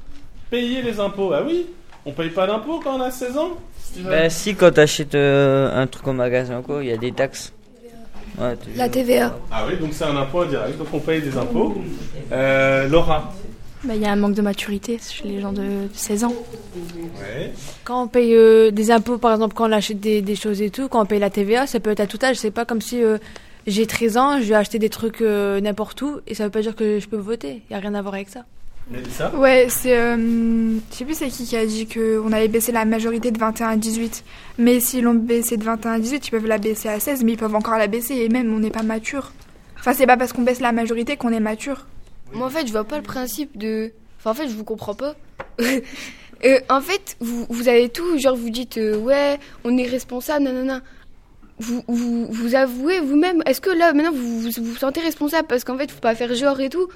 Payer 0.50 0.82
les 0.82 1.00
impôts. 1.00 1.32
Ah 1.34 1.44
oui? 1.46 1.68
On 2.06 2.12
paye 2.12 2.30
pas 2.30 2.48
d'impôts 2.48 2.80
quand 2.84 2.98
on 2.98 3.02
a 3.02 3.12
16 3.12 3.38
ans? 3.38 3.52
Bah, 4.00 4.30
si, 4.30 4.56
quand 4.56 4.72
t'achètes 4.72 5.16
euh, 5.16 5.76
un 5.76 5.88
truc 5.88 6.08
au 6.08 6.14
magasin, 6.14 6.62
quoi, 6.62 6.84
il 6.84 6.90
y 6.90 6.94
a 6.94 6.98
des 6.98 7.12
taxes. 7.12 7.54
Ouais, 8.40 8.56
La 8.76 8.88
TVA. 8.88 9.36
Ah 9.52 9.66
oui, 9.68 9.78
donc 9.78 9.90
c'est 9.94 10.06
un 10.06 10.16
impôt 10.16 10.42
indirect, 10.42 10.78
donc 10.78 10.88
on 10.94 11.00
paye 11.00 11.22
des 11.22 11.38
impôts. 11.38 11.76
Euh, 12.32 12.88
Laura. 12.88 13.34
Bah, 13.84 13.94
il 13.96 14.02
y 14.02 14.06
a 14.06 14.12
un 14.12 14.16
manque 14.16 14.34
de 14.36 14.42
maturité 14.42 15.00
chez 15.02 15.28
les 15.28 15.40
gens 15.42 15.54
de 15.54 15.64
16 15.94 16.24
ans. 16.26 16.34
Ouais. 17.22 17.52
Quand 17.86 18.04
on 18.04 18.08
paye 18.08 18.36
euh, 18.36 18.72
des 18.72 18.92
impôts, 18.92 19.18
par 19.18 19.34
exemple, 19.34 19.54
quand 19.56 19.70
on 19.70 19.72
achète 19.72 20.00
des, 20.00 20.22
des 20.22 20.36
choses 20.36 20.62
et 20.62 20.70
tout, 20.70 20.88
quand 20.90 21.02
on 21.02 21.06
paye 21.06 21.20
la 21.20 21.30
TVA, 21.30 21.66
ça 21.68 21.80
peut 21.80 21.90
être 21.92 22.00
à 22.02 22.08
tout 22.08 22.20
âge. 22.24 22.36
C'est 22.38 22.52
pas 22.52 22.66
comme 22.66 22.82
si 22.82 23.04
euh, 23.04 23.18
j'ai 23.68 23.86
13 23.88 24.18
ans, 24.18 24.40
je 24.40 24.46
vais 24.46 24.56
acheter 24.56 24.80
des 24.80 24.90
trucs 24.90 25.22
euh, 25.22 25.62
n'importe 25.62 26.02
où 26.02 26.20
et 26.28 26.36
ça 26.36 26.44
veut 26.46 26.50
pas 26.50 26.62
dire 26.62 26.76
que 26.76 27.00
je 27.00 27.08
peux 27.08 27.18
voter. 27.18 27.62
Il 27.70 27.74
y 27.74 27.76
a 27.76 27.80
rien 27.80 27.94
à 27.96 28.02
voir 28.02 28.16
avec 28.16 28.30
ça. 28.30 28.46
Mélissa 28.92 29.34
Ouais, 29.36 29.68
c'est. 29.70 29.96
euh, 29.98 30.18
je 30.92 30.96
sais 30.96 31.06
plus 31.06 31.14
c'est 31.14 31.28
qui 31.28 31.46
qui 31.46 31.56
a 31.56 31.64
dit 31.66 31.86
qu'on 31.88 32.32
avait 32.32 32.48
baissé 32.48 32.72
la 32.72 32.86
majorité 32.86 33.30
de 33.32 33.38
21 33.38 33.68
à 33.68 33.76
18. 33.78 34.24
Mais 34.58 34.80
s'ils 34.80 35.04
l'ont 35.04 35.14
baissé 35.14 35.58
de 35.58 35.64
21 35.64 35.92
à 35.92 36.00
18, 36.00 36.28
ils 36.28 36.32
peuvent 36.32 36.48
la 36.48 36.58
baisser 36.58 36.90
à 36.90 37.00
16, 37.00 37.24
mais 37.24 37.34
ils 37.34 37.38
peuvent 37.38 37.54
encore 37.56 37.78
la 37.78 37.86
baisser 37.88 38.16
et 38.16 38.30
même 38.30 38.52
on 38.54 38.60
n'est 38.60 38.72
pas 38.72 38.82
mature. 38.84 39.32
Enfin, 39.80 39.94
c'est 39.94 40.08
pas 40.08 40.18
parce 40.18 40.34
qu'on 40.34 40.42
baisse 40.42 40.60
la 40.60 40.72
majorité 40.72 41.16
qu'on 41.18 41.32
est 41.32 41.40
mature. 41.40 41.86
Moi, 42.34 42.48
en 42.48 42.50
fait, 42.50 42.68
je 42.68 42.72
vois 42.72 42.84
pas 42.84 42.98
le 42.98 43.04
principe 43.04 43.58
de. 43.58 43.92
Enfin, 44.20 44.32
en 44.32 44.34
fait, 44.34 44.48
je 44.48 44.54
vous 44.56 44.64
comprends 44.64 44.96
pas. 44.96 45.16
Euh, 46.46 46.60
en 46.70 46.80
fait, 46.80 47.18
vous, 47.20 47.46
vous 47.50 47.68
avez 47.68 47.90
tout, 47.90 48.18
genre, 48.18 48.34
vous 48.34 48.50
dites, 48.50 48.78
euh, 48.78 48.98
ouais, 48.98 49.38
on 49.66 49.78
est 49.78 49.86
responsable, 49.86 50.46
nanana. 50.46 50.82
Vous, 51.58 51.84
vous, 51.90 52.28
vous 52.32 52.56
avouez 52.56 53.02
vous-même, 53.02 53.44
est-ce 53.46 53.60
que 53.60 53.70
là, 53.70 53.92
maintenant, 53.92 54.14
vous 54.14 54.40
vous, 54.40 54.50
vous 54.58 54.76
sentez 54.78 55.02
responsable 55.02 55.50
Parce 55.50 55.66
qu'en 55.66 55.78
fait, 55.78 55.92
faut 55.92 56.00
pas 56.00 56.16
faire 56.16 56.34
genre 56.36 56.62
et 56.62 56.70
tout? 56.70 56.88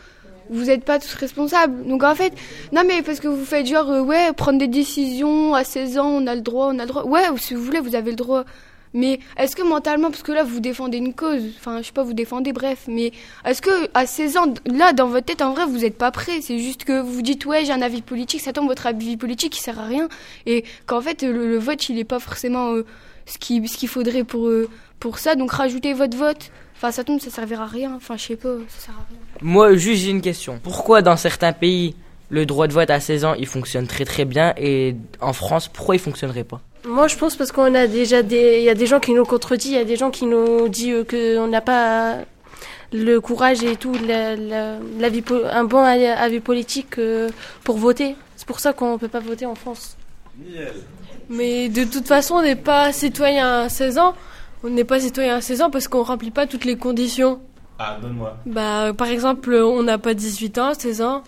Vous 0.50 0.64
n'êtes 0.66 0.86
pas 0.86 0.98
tous 0.98 1.14
responsables. 1.16 1.86
Donc, 1.88 2.04
en 2.04 2.16
fait, 2.16 2.32
non, 2.72 2.84
mais 2.88 3.02
parce 3.02 3.20
que 3.20 3.28
vous 3.28 3.44
faites 3.44 3.66
genre, 3.66 3.90
euh, 3.92 4.02
ouais, 4.02 4.32
prendre 4.32 4.60
des 4.60 4.70
décisions 4.70 5.56
à 5.56 5.66
16 5.66 5.98
ans, 5.98 6.08
on 6.08 6.26
a 6.26 6.36
le 6.36 6.42
droit, 6.42 6.68
on 6.68 6.80
a 6.80 6.84
le 6.84 6.88
droit. 6.88 7.04
Ouais, 7.04 7.24
si 7.36 7.54
vous 7.54 7.64
voulez, 7.64 7.82
vous 7.82 7.96
avez 7.96 8.12
le 8.12 8.16
droit. 8.18 8.46
Mais 8.94 9.20
est-ce 9.38 9.56
que 9.56 9.64
mentalement, 9.64 10.12
parce 10.12 10.22
que 10.22 10.32
là, 10.32 10.44
vous 10.44 10.60
défendez 10.60 10.98
une 10.98 11.14
cause, 11.14 11.42
enfin, 11.58 11.80
je 11.82 11.88
sais 11.88 11.92
pas, 11.92 12.04
vous 12.04 12.14
défendez, 12.14 12.54
bref, 12.54 12.84
mais 12.88 13.12
est-ce 13.44 13.62
que 13.62 13.90
à 13.94 14.06
16 14.06 14.38
ans, 14.38 14.54
là, 14.66 14.94
dans 14.94 15.08
votre 15.08 15.26
tête, 15.26 15.42
en 15.42 15.54
vrai, 15.54 15.66
vous 15.66 15.80
n'êtes 15.80 15.98
pas 15.98 16.12
prêt? 16.12 16.42
C'est 16.42 16.60
juste 16.60 16.84
que 16.84 17.02
vous 17.02 17.22
dites, 17.22 17.46
ouais, 17.46 17.66
j'ai 17.66 17.72
un 17.72 17.82
avis 17.82 18.02
politique, 18.02 18.42
ça 18.42 18.54
tombe, 18.54 18.68
votre 18.68 18.86
avis 18.86 19.18
politique, 19.18 19.58
il 19.58 19.62
sert 19.62 19.80
à 19.80 19.86
rien. 19.86 20.10
Et 20.46 20.64
qu'en 20.86 21.02
fait, 21.02 21.24
le, 21.24 21.58
vote, 21.58 21.90
il 21.90 21.98
est 21.98 22.04
pas 22.04 22.20
forcément 22.20 22.74
euh, 22.74 22.86
ce 23.26 23.38
qu'il 23.40 23.90
faudrait 23.90 24.24
pour, 24.24 24.48
euh, 24.48 24.70
pour 25.00 25.18
ça. 25.18 25.36
Donc, 25.36 25.52
rajoutez 25.52 25.94
votre 25.94 26.16
vote. 26.16 26.52
Enfin, 26.76 26.92
ça 26.92 27.04
tombe, 27.04 27.20
ça 27.20 27.32
servira 27.32 27.64
à 27.64 27.68
rien. 27.68 27.94
Enfin, 27.96 28.16
je 28.18 28.28
sais 28.28 28.36
pas, 28.36 28.58
ça 28.68 28.86
sert 28.86 28.94
à 28.94 29.06
rien. 29.10 29.20
Moi, 29.42 29.76
juste 29.76 30.04
j'ai 30.04 30.12
une 30.12 30.22
question. 30.22 30.60
Pourquoi 30.62 31.02
dans 31.02 31.18
certains 31.18 31.54
pays, 31.54 31.96
le 32.30 32.46
droit 32.46 32.68
de 32.68 32.74
vote 32.74 32.92
à 32.92 33.00
16 33.00 33.26
ans, 33.26 33.34
il 33.34 33.48
fonctionne 33.48 33.88
très 33.88 34.06
très 34.06 34.26
bien? 34.26 34.54
Et 34.58 34.96
en 35.20 35.34
France, 35.34 35.68
pourquoi 35.68 35.96
il 35.96 36.00
fonctionnerait 36.00 36.44
pas? 36.44 36.62
Moi, 36.86 37.08
je 37.08 37.18
pense 37.18 37.36
parce 37.36 37.52
qu'on 37.52 37.74
a 37.76 37.88
déjà 37.88 38.24
des, 38.24 38.58
il 38.60 38.64
y 38.64 38.70
a 38.70 38.76
des 38.76 38.86
gens 38.88 39.00
qui 39.00 39.14
nous 39.14 39.24
contredisent, 39.26 39.72
il 39.72 39.76
y 39.76 39.80
a 39.80 39.86
des 39.86 39.96
gens 39.96 40.12
qui 40.12 40.26
nous 40.26 40.68
disent 40.68 40.94
euh, 40.96 41.04
que 41.06 41.38
on 41.38 41.48
n'a 41.48 41.62
pas 41.62 42.18
le 42.92 43.20
courage 43.20 43.64
et 43.64 43.76
tout, 43.78 43.94
la, 44.06 45.10
po- 45.26 45.42
un 45.50 45.64
bon 45.64 45.80
avis 45.80 46.40
politique 46.42 46.98
euh, 47.00 47.30
pour 47.64 47.78
voter. 47.78 48.16
C'est 48.36 48.46
pour 48.46 48.60
ça 48.60 48.74
qu'on 48.74 48.98
peut 48.98 49.08
pas 49.08 49.20
voter 49.22 49.46
en 49.46 49.56
France. 49.56 49.98
Mais 51.30 51.70
de 51.70 51.86
toute 51.86 52.08
façon, 52.08 52.36
on 52.36 52.42
n'est 52.42 52.56
pas 52.58 52.92
citoyen 52.92 53.62
à 53.64 53.70
16 53.70 53.98
ans. 53.98 54.14
On 54.64 54.70
n'est 54.70 54.84
pas 54.84 55.00
citoyen 55.00 55.38
à 55.38 55.42
16 55.42 55.62
ans 55.62 55.70
parce 55.70 55.88
qu'on 55.88 56.04
remplit 56.04 56.32
pas 56.32 56.48
toutes 56.48 56.66
les 56.66 56.76
conditions. 56.78 57.42
Ah, 57.80 57.98
donne-moi. 58.02 58.38
Bah, 58.46 58.92
par 58.96 59.08
exemple, 59.08 59.54
on 59.54 59.84
n'a 59.84 59.98
pas 59.98 60.14
18 60.14 60.58
ans, 60.60 60.74
16 60.78 61.02
ans. 61.02 61.24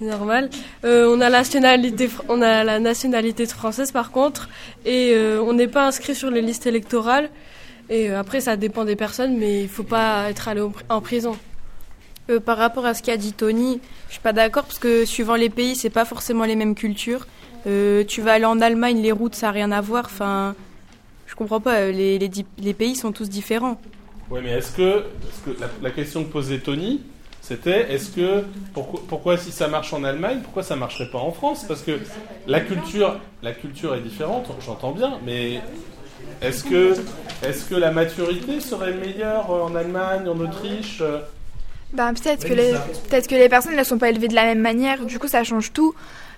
Normal. 0.00 0.50
Euh, 0.84 1.06
on 1.14 1.20
a 1.20 1.28
la 1.28 1.38
nationalité, 1.38 2.08
on 2.28 2.42
a 2.42 2.64
la 2.64 2.78
nationalité 2.78 3.46
française 3.46 3.92
par 3.92 4.10
contre, 4.10 4.48
et 4.84 5.12
euh, 5.14 5.42
on 5.42 5.52
n'est 5.52 5.68
pas 5.68 5.86
inscrit 5.86 6.14
sur 6.14 6.30
les 6.30 6.42
listes 6.42 6.66
électorales. 6.66 7.30
Et 7.88 8.10
euh, 8.10 8.20
après, 8.20 8.40
ça 8.40 8.56
dépend 8.56 8.84
des 8.84 8.96
personnes, 8.96 9.36
mais 9.36 9.62
il 9.62 9.68
faut 9.68 9.82
pas 9.82 10.30
être 10.30 10.48
allé 10.48 10.62
en 10.88 11.00
prison. 11.00 11.36
Euh, 12.30 12.38
par 12.38 12.56
rapport 12.56 12.86
à 12.86 12.94
ce 12.94 13.02
qu'a 13.02 13.16
dit 13.16 13.32
Tony, 13.32 13.80
je 14.06 14.12
suis 14.12 14.22
pas 14.22 14.32
d'accord 14.32 14.64
parce 14.64 14.78
que 14.78 15.04
suivant 15.04 15.34
les 15.34 15.50
pays, 15.50 15.74
c'est 15.74 15.90
pas 15.90 16.04
forcément 16.04 16.44
les 16.44 16.54
mêmes 16.54 16.76
cultures. 16.76 17.26
Euh, 17.66 18.04
tu 18.04 18.22
vas 18.22 18.34
aller 18.34 18.44
en 18.44 18.60
Allemagne, 18.60 19.02
les 19.02 19.12
routes, 19.12 19.34
ça 19.34 19.46
n'a 19.46 19.52
rien 19.52 19.72
à 19.72 19.80
voir. 19.80 20.04
Enfin, 20.04 20.54
je 21.26 21.34
comprends 21.34 21.60
pas. 21.60 21.90
Les, 21.90 22.18
les, 22.18 22.28
di- 22.28 22.46
les 22.58 22.74
pays 22.74 22.94
sont 22.94 23.10
tous 23.12 23.28
différents. 23.28 23.80
Oui, 24.30 24.40
mais 24.44 24.52
est-ce 24.52 24.70
que, 24.70 24.98
est-ce 25.00 25.50
que 25.50 25.60
la, 25.60 25.68
la 25.82 25.90
question 25.90 26.22
que 26.22 26.30
posait 26.30 26.58
Tony, 26.58 27.00
c'était 27.50 27.92
est-ce 27.92 28.10
que 28.10 28.44
pourquoi, 28.72 29.00
pourquoi 29.08 29.36
si 29.36 29.50
ça 29.50 29.66
marche 29.66 29.92
en 29.92 30.04
Allemagne, 30.04 30.38
pourquoi 30.40 30.62
ça 30.62 30.76
marcherait 30.76 31.10
pas 31.10 31.18
en 31.18 31.32
France? 31.32 31.64
Parce 31.66 31.82
que 31.82 31.98
la 32.46 32.60
culture, 32.60 33.18
la 33.42 33.50
culture 33.50 33.92
est 33.96 34.00
différente, 34.02 34.46
j'entends 34.64 34.92
bien, 34.92 35.18
mais 35.26 35.60
est-ce 36.42 36.62
que, 36.62 36.94
est-ce 37.44 37.64
que 37.64 37.74
la 37.74 37.90
maturité 37.90 38.60
serait 38.60 38.92
meilleure 38.92 39.50
euh, 39.50 39.62
en 39.64 39.74
Allemagne, 39.74 40.28
en 40.28 40.38
Autriche 40.38 41.02
Ben, 41.92 42.14
peut-être 42.14 42.46
que, 42.46 42.54
les, 42.54 42.70
peut-être 43.08 43.26
que 43.26 43.34
les 43.34 43.48
personnes 43.48 43.74
ne 43.74 43.82
sont 43.82 43.98
pas 43.98 44.10
élevées 44.10 44.28
de 44.28 44.36
la 44.36 44.44
même 44.44 44.60
manière, 44.60 45.04
du 45.04 45.18
coup 45.18 45.26
ça 45.26 45.42
change 45.42 45.72
tout, 45.72 45.92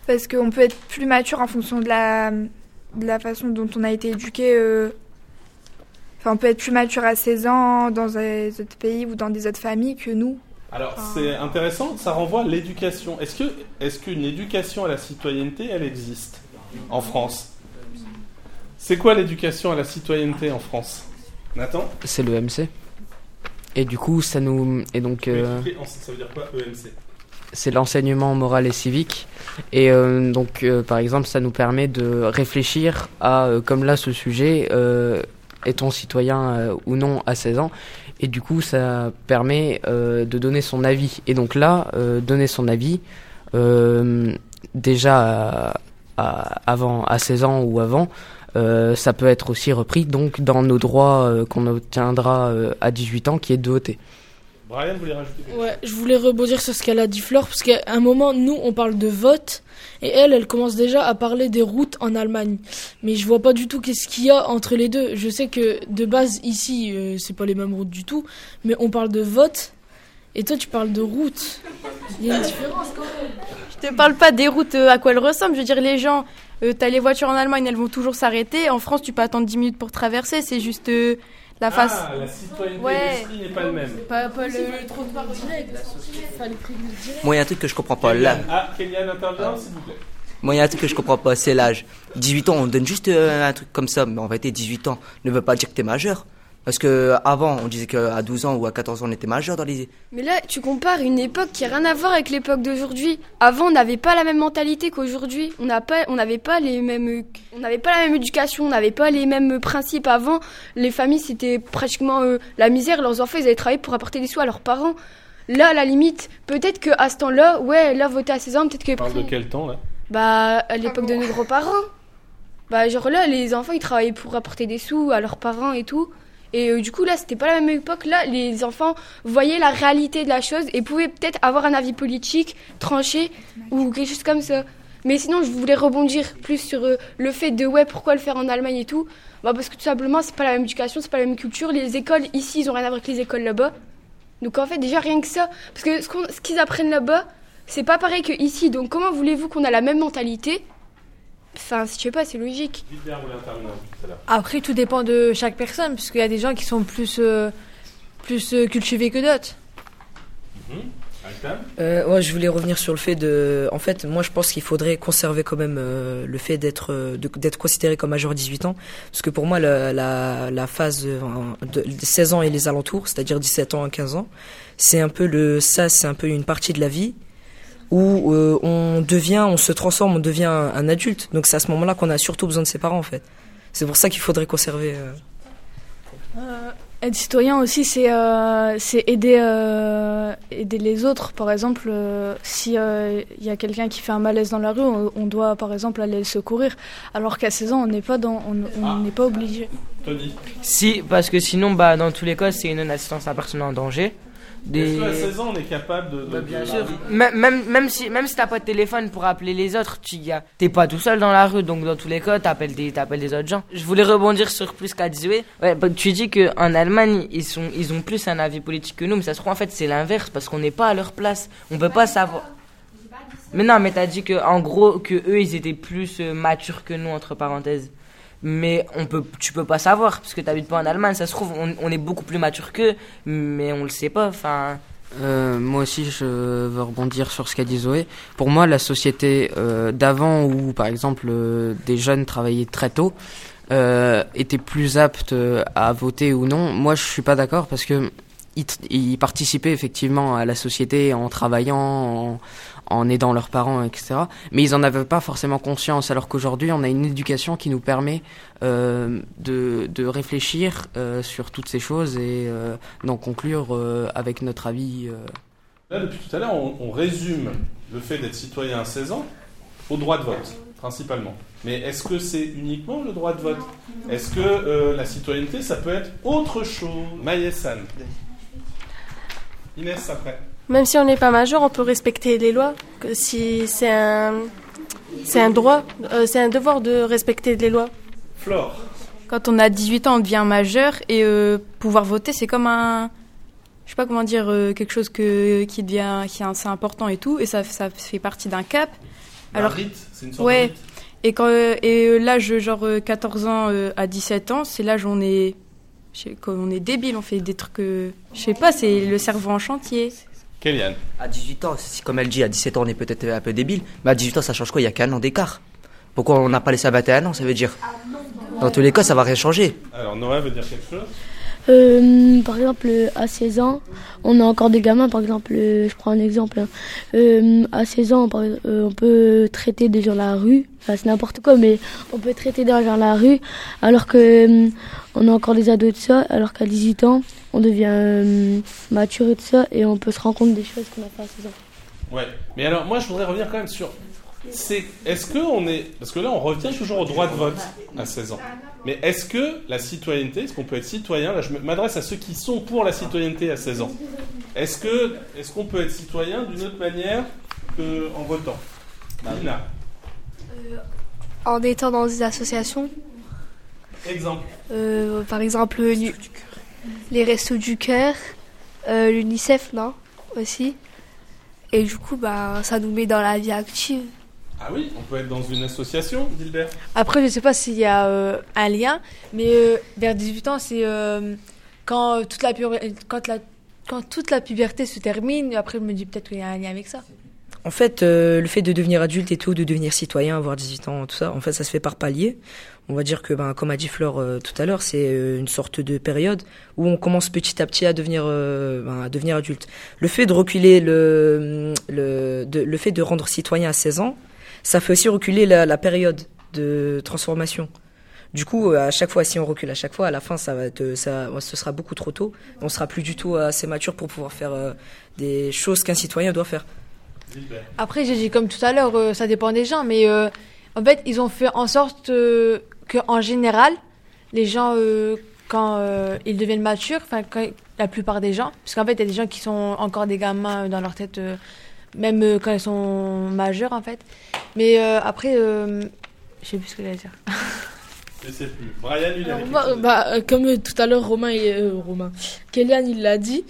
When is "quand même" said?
72.97-73.31, 165.45-165.77, 343.51-343.69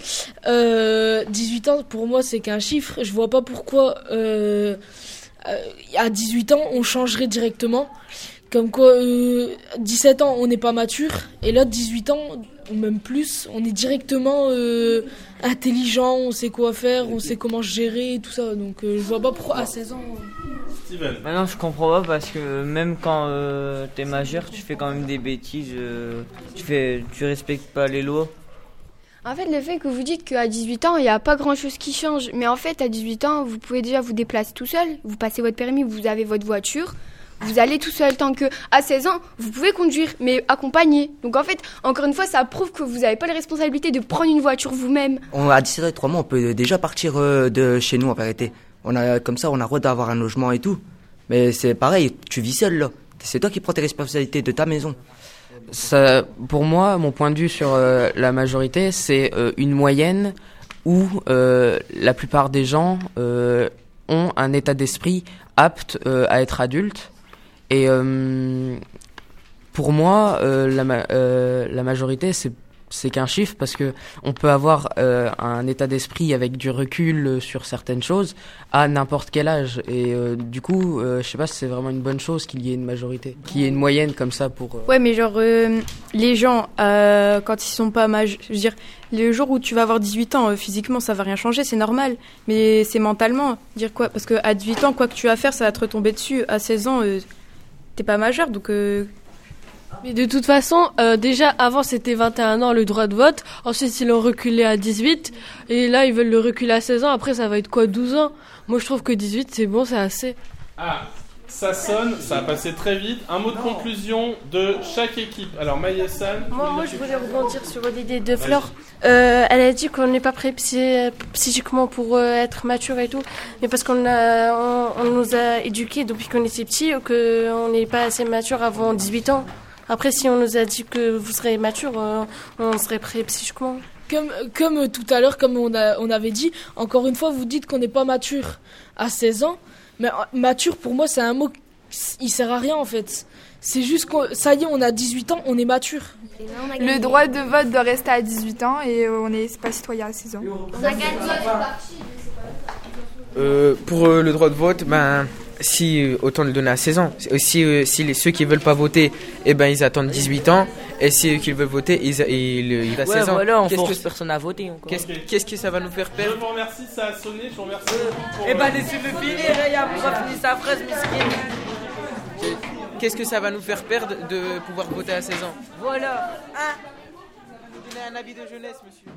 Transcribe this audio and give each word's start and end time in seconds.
euh, 0.46 1.24
18 1.28 1.68
ans, 1.68 1.82
pour 1.82 2.06
moi, 2.06 2.22
c'est 2.22 2.40
qu'un 2.40 2.58
chiffre. 2.58 3.02
Je 3.02 3.12
vois 3.12 3.28
pas 3.28 3.42
pourquoi, 3.42 3.96
euh, 4.10 4.76
euh, 5.48 5.56
à 5.96 6.08
18 6.08 6.52
ans, 6.52 6.62
on 6.72 6.82
changerait 6.82 7.26
directement. 7.26 7.88
Comme 8.50 8.70
quoi, 8.70 8.88
euh, 8.92 9.48
17 9.78 10.22
ans, 10.22 10.36
on 10.38 10.46
n'est 10.46 10.58
pas 10.58 10.72
mature, 10.72 11.12
et 11.42 11.52
là, 11.52 11.64
18 11.64 12.10
ans, 12.10 12.42
ou 12.70 12.74
même 12.74 12.98
plus, 13.00 13.48
on 13.52 13.64
est 13.64 13.72
directement 13.72 14.48
euh, 14.50 15.02
intelligent, 15.42 16.14
on 16.16 16.30
sait 16.30 16.50
quoi 16.50 16.72
faire, 16.72 17.08
on 17.10 17.18
sait 17.18 17.36
comment 17.36 17.62
se 17.62 17.68
gérer, 17.68 18.14
et 18.14 18.18
tout 18.20 18.30
ça. 18.30 18.54
Donc, 18.54 18.84
euh, 18.84 18.96
je 18.96 19.02
vois 19.02 19.20
pas 19.20 19.32
pourquoi 19.32 19.58
à 19.58 19.66
16 19.66 19.92
ans. 19.92 20.02
Steven. 20.86 21.16
Bah 21.22 21.32
non, 21.34 21.46
je 21.46 21.56
comprends 21.56 21.90
pas 21.90 22.02
parce 22.06 22.30
que 22.30 22.62
même 22.64 22.96
quand 23.00 23.26
euh, 23.28 23.86
t'es 23.94 24.04
majeur, 24.04 24.50
tu 24.50 24.62
fais 24.62 24.76
quand 24.76 24.90
même 24.90 25.04
des 25.04 25.18
bêtises. 25.18 25.72
euh, 25.76 26.22
tu 26.54 26.62
fais, 26.64 27.04
tu 27.12 27.24
respectes 27.24 27.66
pas 27.72 27.86
les 27.86 28.02
lois. 28.02 28.28
En 29.24 29.36
fait, 29.36 29.46
le 29.46 29.60
fait 29.60 29.78
que 29.78 29.86
vous 29.86 30.02
dites 30.02 30.24
qu'à 30.24 30.48
18 30.48 30.84
ans, 30.84 30.96
il 30.96 31.02
n'y 31.02 31.08
a 31.08 31.20
pas 31.20 31.36
grand-chose 31.36 31.78
qui 31.78 31.92
change. 31.92 32.30
Mais 32.34 32.48
en 32.48 32.56
fait, 32.56 32.82
à 32.82 32.88
18 32.88 33.24
ans, 33.24 33.44
vous 33.44 33.58
pouvez 33.58 33.80
déjà 33.80 34.00
vous 34.00 34.12
déplacer 34.12 34.52
tout 34.52 34.66
seul. 34.66 34.88
Vous 35.04 35.16
passez 35.16 35.42
votre 35.42 35.56
permis, 35.56 35.84
vous 35.84 36.08
avez 36.08 36.24
votre 36.24 36.44
voiture. 36.44 36.94
Vous 37.44 37.58
allez 37.58 37.78
tout 37.78 37.90
seul. 37.90 38.16
Tant 38.16 38.32
que 38.34 38.46
à 38.70 38.82
16 38.82 39.06
ans, 39.06 39.20
vous 39.38 39.50
pouvez 39.50 39.72
conduire, 39.72 40.08
mais 40.20 40.44
accompagné. 40.48 41.10
Donc 41.22 41.36
en 41.36 41.44
fait, 41.44 41.58
encore 41.82 42.04
une 42.04 42.14
fois, 42.14 42.26
ça 42.26 42.44
prouve 42.44 42.72
que 42.72 42.82
vous 42.82 43.00
n'avez 43.00 43.16
pas 43.16 43.26
la 43.26 43.34
responsabilité 43.34 43.90
de 43.90 44.00
prendre 44.00 44.30
une 44.30 44.40
voiture 44.40 44.70
vous-même. 44.72 45.18
On, 45.32 45.48
à 45.50 45.60
17 45.60 45.84
ans 45.84 45.88
et 45.88 45.92
3 45.92 46.08
mois, 46.08 46.20
on 46.20 46.24
peut 46.24 46.54
déjà 46.54 46.78
partir 46.78 47.16
euh, 47.16 47.48
de 47.48 47.80
chez 47.80 47.98
nous 47.98 48.08
en 48.08 48.14
vérité. 48.14 48.52
On 48.84 48.96
a, 48.96 49.20
comme 49.20 49.38
ça, 49.38 49.50
on 49.50 49.54
a 49.54 49.58
le 49.58 49.64
droit 49.64 49.80
d'avoir 49.80 50.10
un 50.10 50.14
logement 50.14 50.52
et 50.52 50.58
tout. 50.58 50.78
Mais 51.30 51.52
c'est 51.52 51.74
pareil, 51.74 52.14
tu 52.28 52.40
vis 52.40 52.52
seul 52.52 52.78
là. 52.78 52.90
C'est 53.20 53.40
toi 53.40 53.50
qui 53.50 53.60
prends 53.60 53.72
tes 53.72 53.80
responsabilités 53.80 54.42
de 54.42 54.52
ta 54.52 54.66
maison. 54.66 54.94
Ça, 55.70 56.24
pour 56.48 56.64
moi, 56.64 56.98
mon 56.98 57.12
point 57.12 57.30
de 57.30 57.38
vue 57.38 57.48
sur 57.48 57.72
euh, 57.72 58.10
la 58.16 58.32
majorité, 58.32 58.90
c'est 58.90 59.32
euh, 59.34 59.52
une 59.56 59.70
moyenne 59.70 60.34
où 60.84 61.06
euh, 61.28 61.78
la 61.94 62.14
plupart 62.14 62.50
des 62.50 62.64
gens 62.64 62.98
euh, 63.18 63.68
ont 64.08 64.32
un 64.36 64.52
état 64.52 64.74
d'esprit 64.74 65.24
apte 65.56 65.98
euh, 66.06 66.26
à 66.28 66.42
être 66.42 66.60
adultes. 66.60 67.11
Et 67.72 67.88
euh, 67.88 68.76
pour 69.72 69.92
moi, 69.92 70.38
euh, 70.42 70.68
euh, 71.10 71.66
la 71.70 71.82
majorité, 71.82 72.32
c'est 72.34 73.10
qu'un 73.10 73.24
chiffre 73.24 73.54
parce 73.58 73.74
que 73.74 73.94
on 74.22 74.34
peut 74.34 74.50
avoir 74.50 74.90
un 74.98 75.66
état 75.66 75.86
d'esprit 75.86 76.34
avec 76.34 76.58
du 76.58 76.68
recul 76.68 77.40
sur 77.40 77.64
certaines 77.64 78.02
choses 78.02 78.36
à 78.70 78.86
n'importe 78.86 79.30
quel 79.30 79.48
âge 79.48 79.80
et 79.88 80.14
du 80.36 80.60
coup 80.60 81.00
euh, 81.00 81.22
je 81.22 81.28
sais 81.28 81.38
pas 81.38 81.46
si 81.46 81.54
c'est 81.54 81.66
vraiment 81.66 81.88
une 81.88 82.02
bonne 82.02 82.20
chose 82.20 82.44
qu'il 82.44 82.60
y 82.66 82.70
ait 82.70 82.74
une 82.74 82.84
majorité 82.84 83.34
qu'il 83.46 83.62
y 83.62 83.64
ait 83.64 83.68
une 83.68 83.76
moyenne 83.76 84.12
comme 84.12 84.30
ça 84.30 84.50
pour 84.50 84.68
Ouais, 84.88 84.98
mais 84.98 85.14
genre, 85.14 85.40
les 85.40 86.36
gens, 86.36 86.68
quand 86.76 87.64
ils 87.64 87.72
sont 87.74 87.90
pas 87.90 88.08
majeurs, 88.08 88.38
je 88.46 88.52
veux 88.52 88.58
dire, 88.58 88.74
le 89.10 89.32
jour 89.32 89.50
où 89.50 89.58
tu 89.58 89.74
vas 89.74 89.82
avoir 89.82 89.98
18 89.98 90.34
ans, 90.34 90.54
physiquement, 90.54 91.00
ça 91.00 91.14
va 91.14 91.22
rien 91.24 91.36
changer, 91.36 91.64
c'est 91.64 91.76
normal. 91.76 92.16
Mais 92.46 92.84
c'est 92.84 92.98
mentalement. 92.98 93.56
Dire 93.76 93.92
quoi 93.94 94.10
Parce 94.10 94.26
qu'à 94.26 94.54
18 94.54 94.84
ans, 94.84 94.92
quoi 94.92 95.08
que 95.08 95.14
tu 95.14 95.28
vas 95.28 95.36
faire, 95.36 95.54
ça 95.54 95.64
va 95.64 95.72
te 95.72 95.80
retomber 95.80 96.12
dessus. 96.12 96.44
À 96.48 96.58
16 96.58 96.88
ans, 96.88 97.02
t'es 97.96 98.04
pas 98.04 98.18
majeur, 98.18 98.48
donc. 98.50 98.70
euh, 98.70 99.04
Mais 100.04 100.14
de 100.14 100.24
toute 100.24 100.46
façon, 100.46 100.90
euh, 100.98 101.16
déjà 101.16 101.50
avant 101.50 101.82
c'était 101.82 102.14
21 102.14 102.62
ans 102.62 102.72
le 102.72 102.84
droit 102.84 103.06
de 103.06 103.14
vote, 103.14 103.44
ensuite 103.64 104.00
ils 104.00 104.08
l'ont 104.08 104.20
reculé 104.20 104.64
à 104.64 104.76
18, 104.76 105.32
et 105.68 105.88
là 105.88 106.06
ils 106.06 106.12
veulent 106.14 106.30
le 106.30 106.40
reculer 106.40 106.72
à 106.72 106.80
16 106.80 107.04
ans, 107.04 107.10
après 107.10 107.34
ça 107.34 107.48
va 107.48 107.58
être 107.58 107.68
quoi 107.68 107.86
12 107.86 108.14
ans? 108.16 108.32
Moi 108.68 108.78
je 108.78 108.84
trouve 108.86 109.02
que 109.02 109.12
18 109.12 109.48
c'est 109.52 109.66
bon, 109.66 109.84
c'est 109.84 109.96
assez. 109.98 110.34
Ah, 110.78 111.02
ça 111.52 111.74
sonne, 111.74 112.16
ça 112.20 112.38
a 112.38 112.42
passé 112.42 112.72
très 112.72 112.96
vite. 112.96 113.20
Un 113.28 113.38
mot 113.38 113.50
de 113.50 113.56
conclusion 113.58 114.34
de 114.50 114.76
chaque 114.94 115.16
équipe. 115.18 115.50
Alors 115.60 115.76
Maïesan. 115.78 116.40
Moi, 116.50 116.70
moi, 116.70 116.84
je 116.86 116.96
voulais 116.96 117.14
rebondir 117.14 117.64
sur 117.64 117.82
l'idée 117.90 118.20
de 118.20 118.36
Flore. 118.36 118.70
Euh, 119.04 119.46
elle 119.50 119.60
a 119.60 119.72
dit 119.72 119.88
qu'on 119.88 120.06
n'est 120.06 120.20
pas 120.20 120.32
prêt 120.32 120.52
psy- 120.52 121.10
psychiquement 121.32 121.86
pour 121.88 122.16
euh, 122.16 122.34
être 122.34 122.64
mature 122.66 122.98
et 122.98 123.08
tout, 123.08 123.22
mais 123.60 123.68
parce 123.68 123.82
qu'on 123.84 124.06
a, 124.06 124.54
on, 124.54 124.92
on 125.00 125.04
nous 125.04 125.34
a 125.34 125.60
éduqués 125.60 126.04
depuis 126.04 126.28
qu'on 126.28 126.44
était 126.44 126.64
petits, 126.64 126.92
qu'on 127.04 127.68
n'est 127.70 127.86
pas 127.86 128.04
assez 128.04 128.24
mature 128.24 128.62
avant 128.62 128.94
18 128.94 129.28
ans. 129.30 129.44
Après, 129.88 130.10
si 130.12 130.28
on 130.28 130.36
nous 130.38 130.56
a 130.56 130.64
dit 130.64 130.84
que 130.84 131.16
vous 131.16 131.32
serez 131.32 131.58
mature, 131.58 131.92
euh, 131.98 132.24
on 132.58 132.78
serait 132.78 132.98
prêt 133.00 133.22
psychiquement. 133.24 133.76
Comme, 134.10 134.30
comme 134.54 134.88
tout 134.88 135.06
à 135.10 135.20
l'heure, 135.20 135.36
comme 135.36 135.56
on, 135.56 135.74
a, 135.74 135.98
on 135.98 136.08
avait 136.10 136.30
dit, 136.32 136.50
encore 136.76 137.06
une 137.06 137.14
fois, 137.16 137.30
vous 137.30 137.44
dites 137.44 137.66
qu'on 137.66 137.78
n'est 137.78 137.88
pas 137.88 138.04
mature 138.04 138.58
à 138.96 139.08
16 139.08 139.44
ans. 139.44 139.58
Mais 139.98 140.08
euh, 140.08 140.24
mature, 140.32 140.76
pour 140.76 140.94
moi, 140.94 141.06
c'est 141.06 141.20
un 141.20 141.34
mot, 141.34 141.48
qui- 141.48 142.16
il 142.20 142.28
sert 142.28 142.50
à 142.52 142.58
rien 142.58 142.76
en 142.76 142.84
fait. 142.84 143.26
C'est 143.60 143.82
juste 143.82 144.06
que 144.06 144.34
ça 144.34 144.54
y 144.54 144.62
est, 144.64 144.66
on 144.68 144.80
a 144.80 144.90
18 144.90 145.30
ans, 145.32 145.40
on 145.46 145.56
est 145.56 145.64
mature. 145.64 146.02
Le 146.80 146.98
droit 146.98 147.26
de 147.28 147.38
vote 147.38 147.70
doit 147.70 147.82
rester 147.82 148.10
à 148.10 148.20
18 148.20 148.62
ans 148.64 148.80
et 148.80 149.08
on 149.08 149.28
n'est 149.28 149.46
pas 149.60 149.70
citoyen 149.70 150.06
à 150.06 150.12
16 150.12 150.34
ans. 150.36 150.42
Euh, 153.38 153.74
pour 153.86 154.06
euh, 154.06 154.22
le 154.22 154.32
droit 154.32 154.50
de 154.50 154.54
vote, 154.54 154.84
ben, 154.84 155.26
si 155.60 156.02
euh, 156.02 156.16
autant 156.22 156.44
le 156.44 156.52
donner 156.52 156.70
à 156.70 156.76
16 156.76 156.98
ans. 156.98 157.12
Si, 157.38 157.62
euh, 157.64 157.84
si 157.86 158.04
les, 158.04 158.12
ceux 158.14 158.30
qui 158.30 158.44
veulent 158.44 158.60
pas 158.60 158.74
voter, 158.74 159.10
eh 159.46 159.54
ben, 159.54 159.68
ils 159.68 159.82
attendent 159.84 160.10
18 160.10 160.48
ans. 160.48 160.66
Et 161.04 161.10
ceux 161.10 161.34
qui 161.38 161.50
veulent 161.52 161.66
voter, 161.66 161.98
ils, 162.00 162.20
ils, 162.28 162.72
ils, 162.72 163.00
à 163.00 163.04
Ouais, 163.04 163.14
16 163.18 163.28
ans. 163.28 163.32
voilà, 163.32 163.60
on 163.60 163.68
Qu'est-ce 163.68 163.80
force 163.80 163.98
que- 163.98 164.02
personne 164.04 164.30
à 164.30 164.38
voter 164.38 164.70
encore. 164.70 164.88
Qu'est-ce 164.88 165.06
qu'est-ce 165.06 165.44
que 165.46 165.56
ça 165.56 165.68
va 165.70 165.80
nous 165.80 165.90
faire 165.90 166.06
Je 166.12 166.22
perdre 166.22 166.38
vous 166.38 166.46
remercie, 166.46 166.86
ça 166.86 167.06
a 167.06 167.12
sonné. 167.14 167.48
Je 167.50 167.54
vous 167.56 167.62
remercie 167.64 167.84
pour. 168.36 168.46
Eh 168.48 168.54
ben, 168.54 168.66
euh, 168.66 168.70
laissez-le 168.70 169.08
finir, 169.20 169.38
il 169.68 169.74
a 169.74 169.82
pas 169.82 170.22
fini 170.22 170.38
sa 170.40 170.54
phrase, 170.56 170.78
miskin. 170.80 171.26
Qu'est-ce 173.00 173.16
que 173.16 173.24
ça 173.24 173.40
va 173.40 173.50
nous 173.50 173.60
faire 173.60 173.82
perdre 173.82 174.14
de 174.28 174.60
pouvoir 174.60 174.86
voter 174.90 175.12
à 175.12 175.20
16 175.22 175.42
ans 175.42 175.54
Voilà. 175.80 176.38
Donnez 177.90 178.04
un 178.08 178.14
avis 178.14 178.34
de 178.34 178.46
jeunesse, 178.46 178.76
monsieur. 178.86 179.10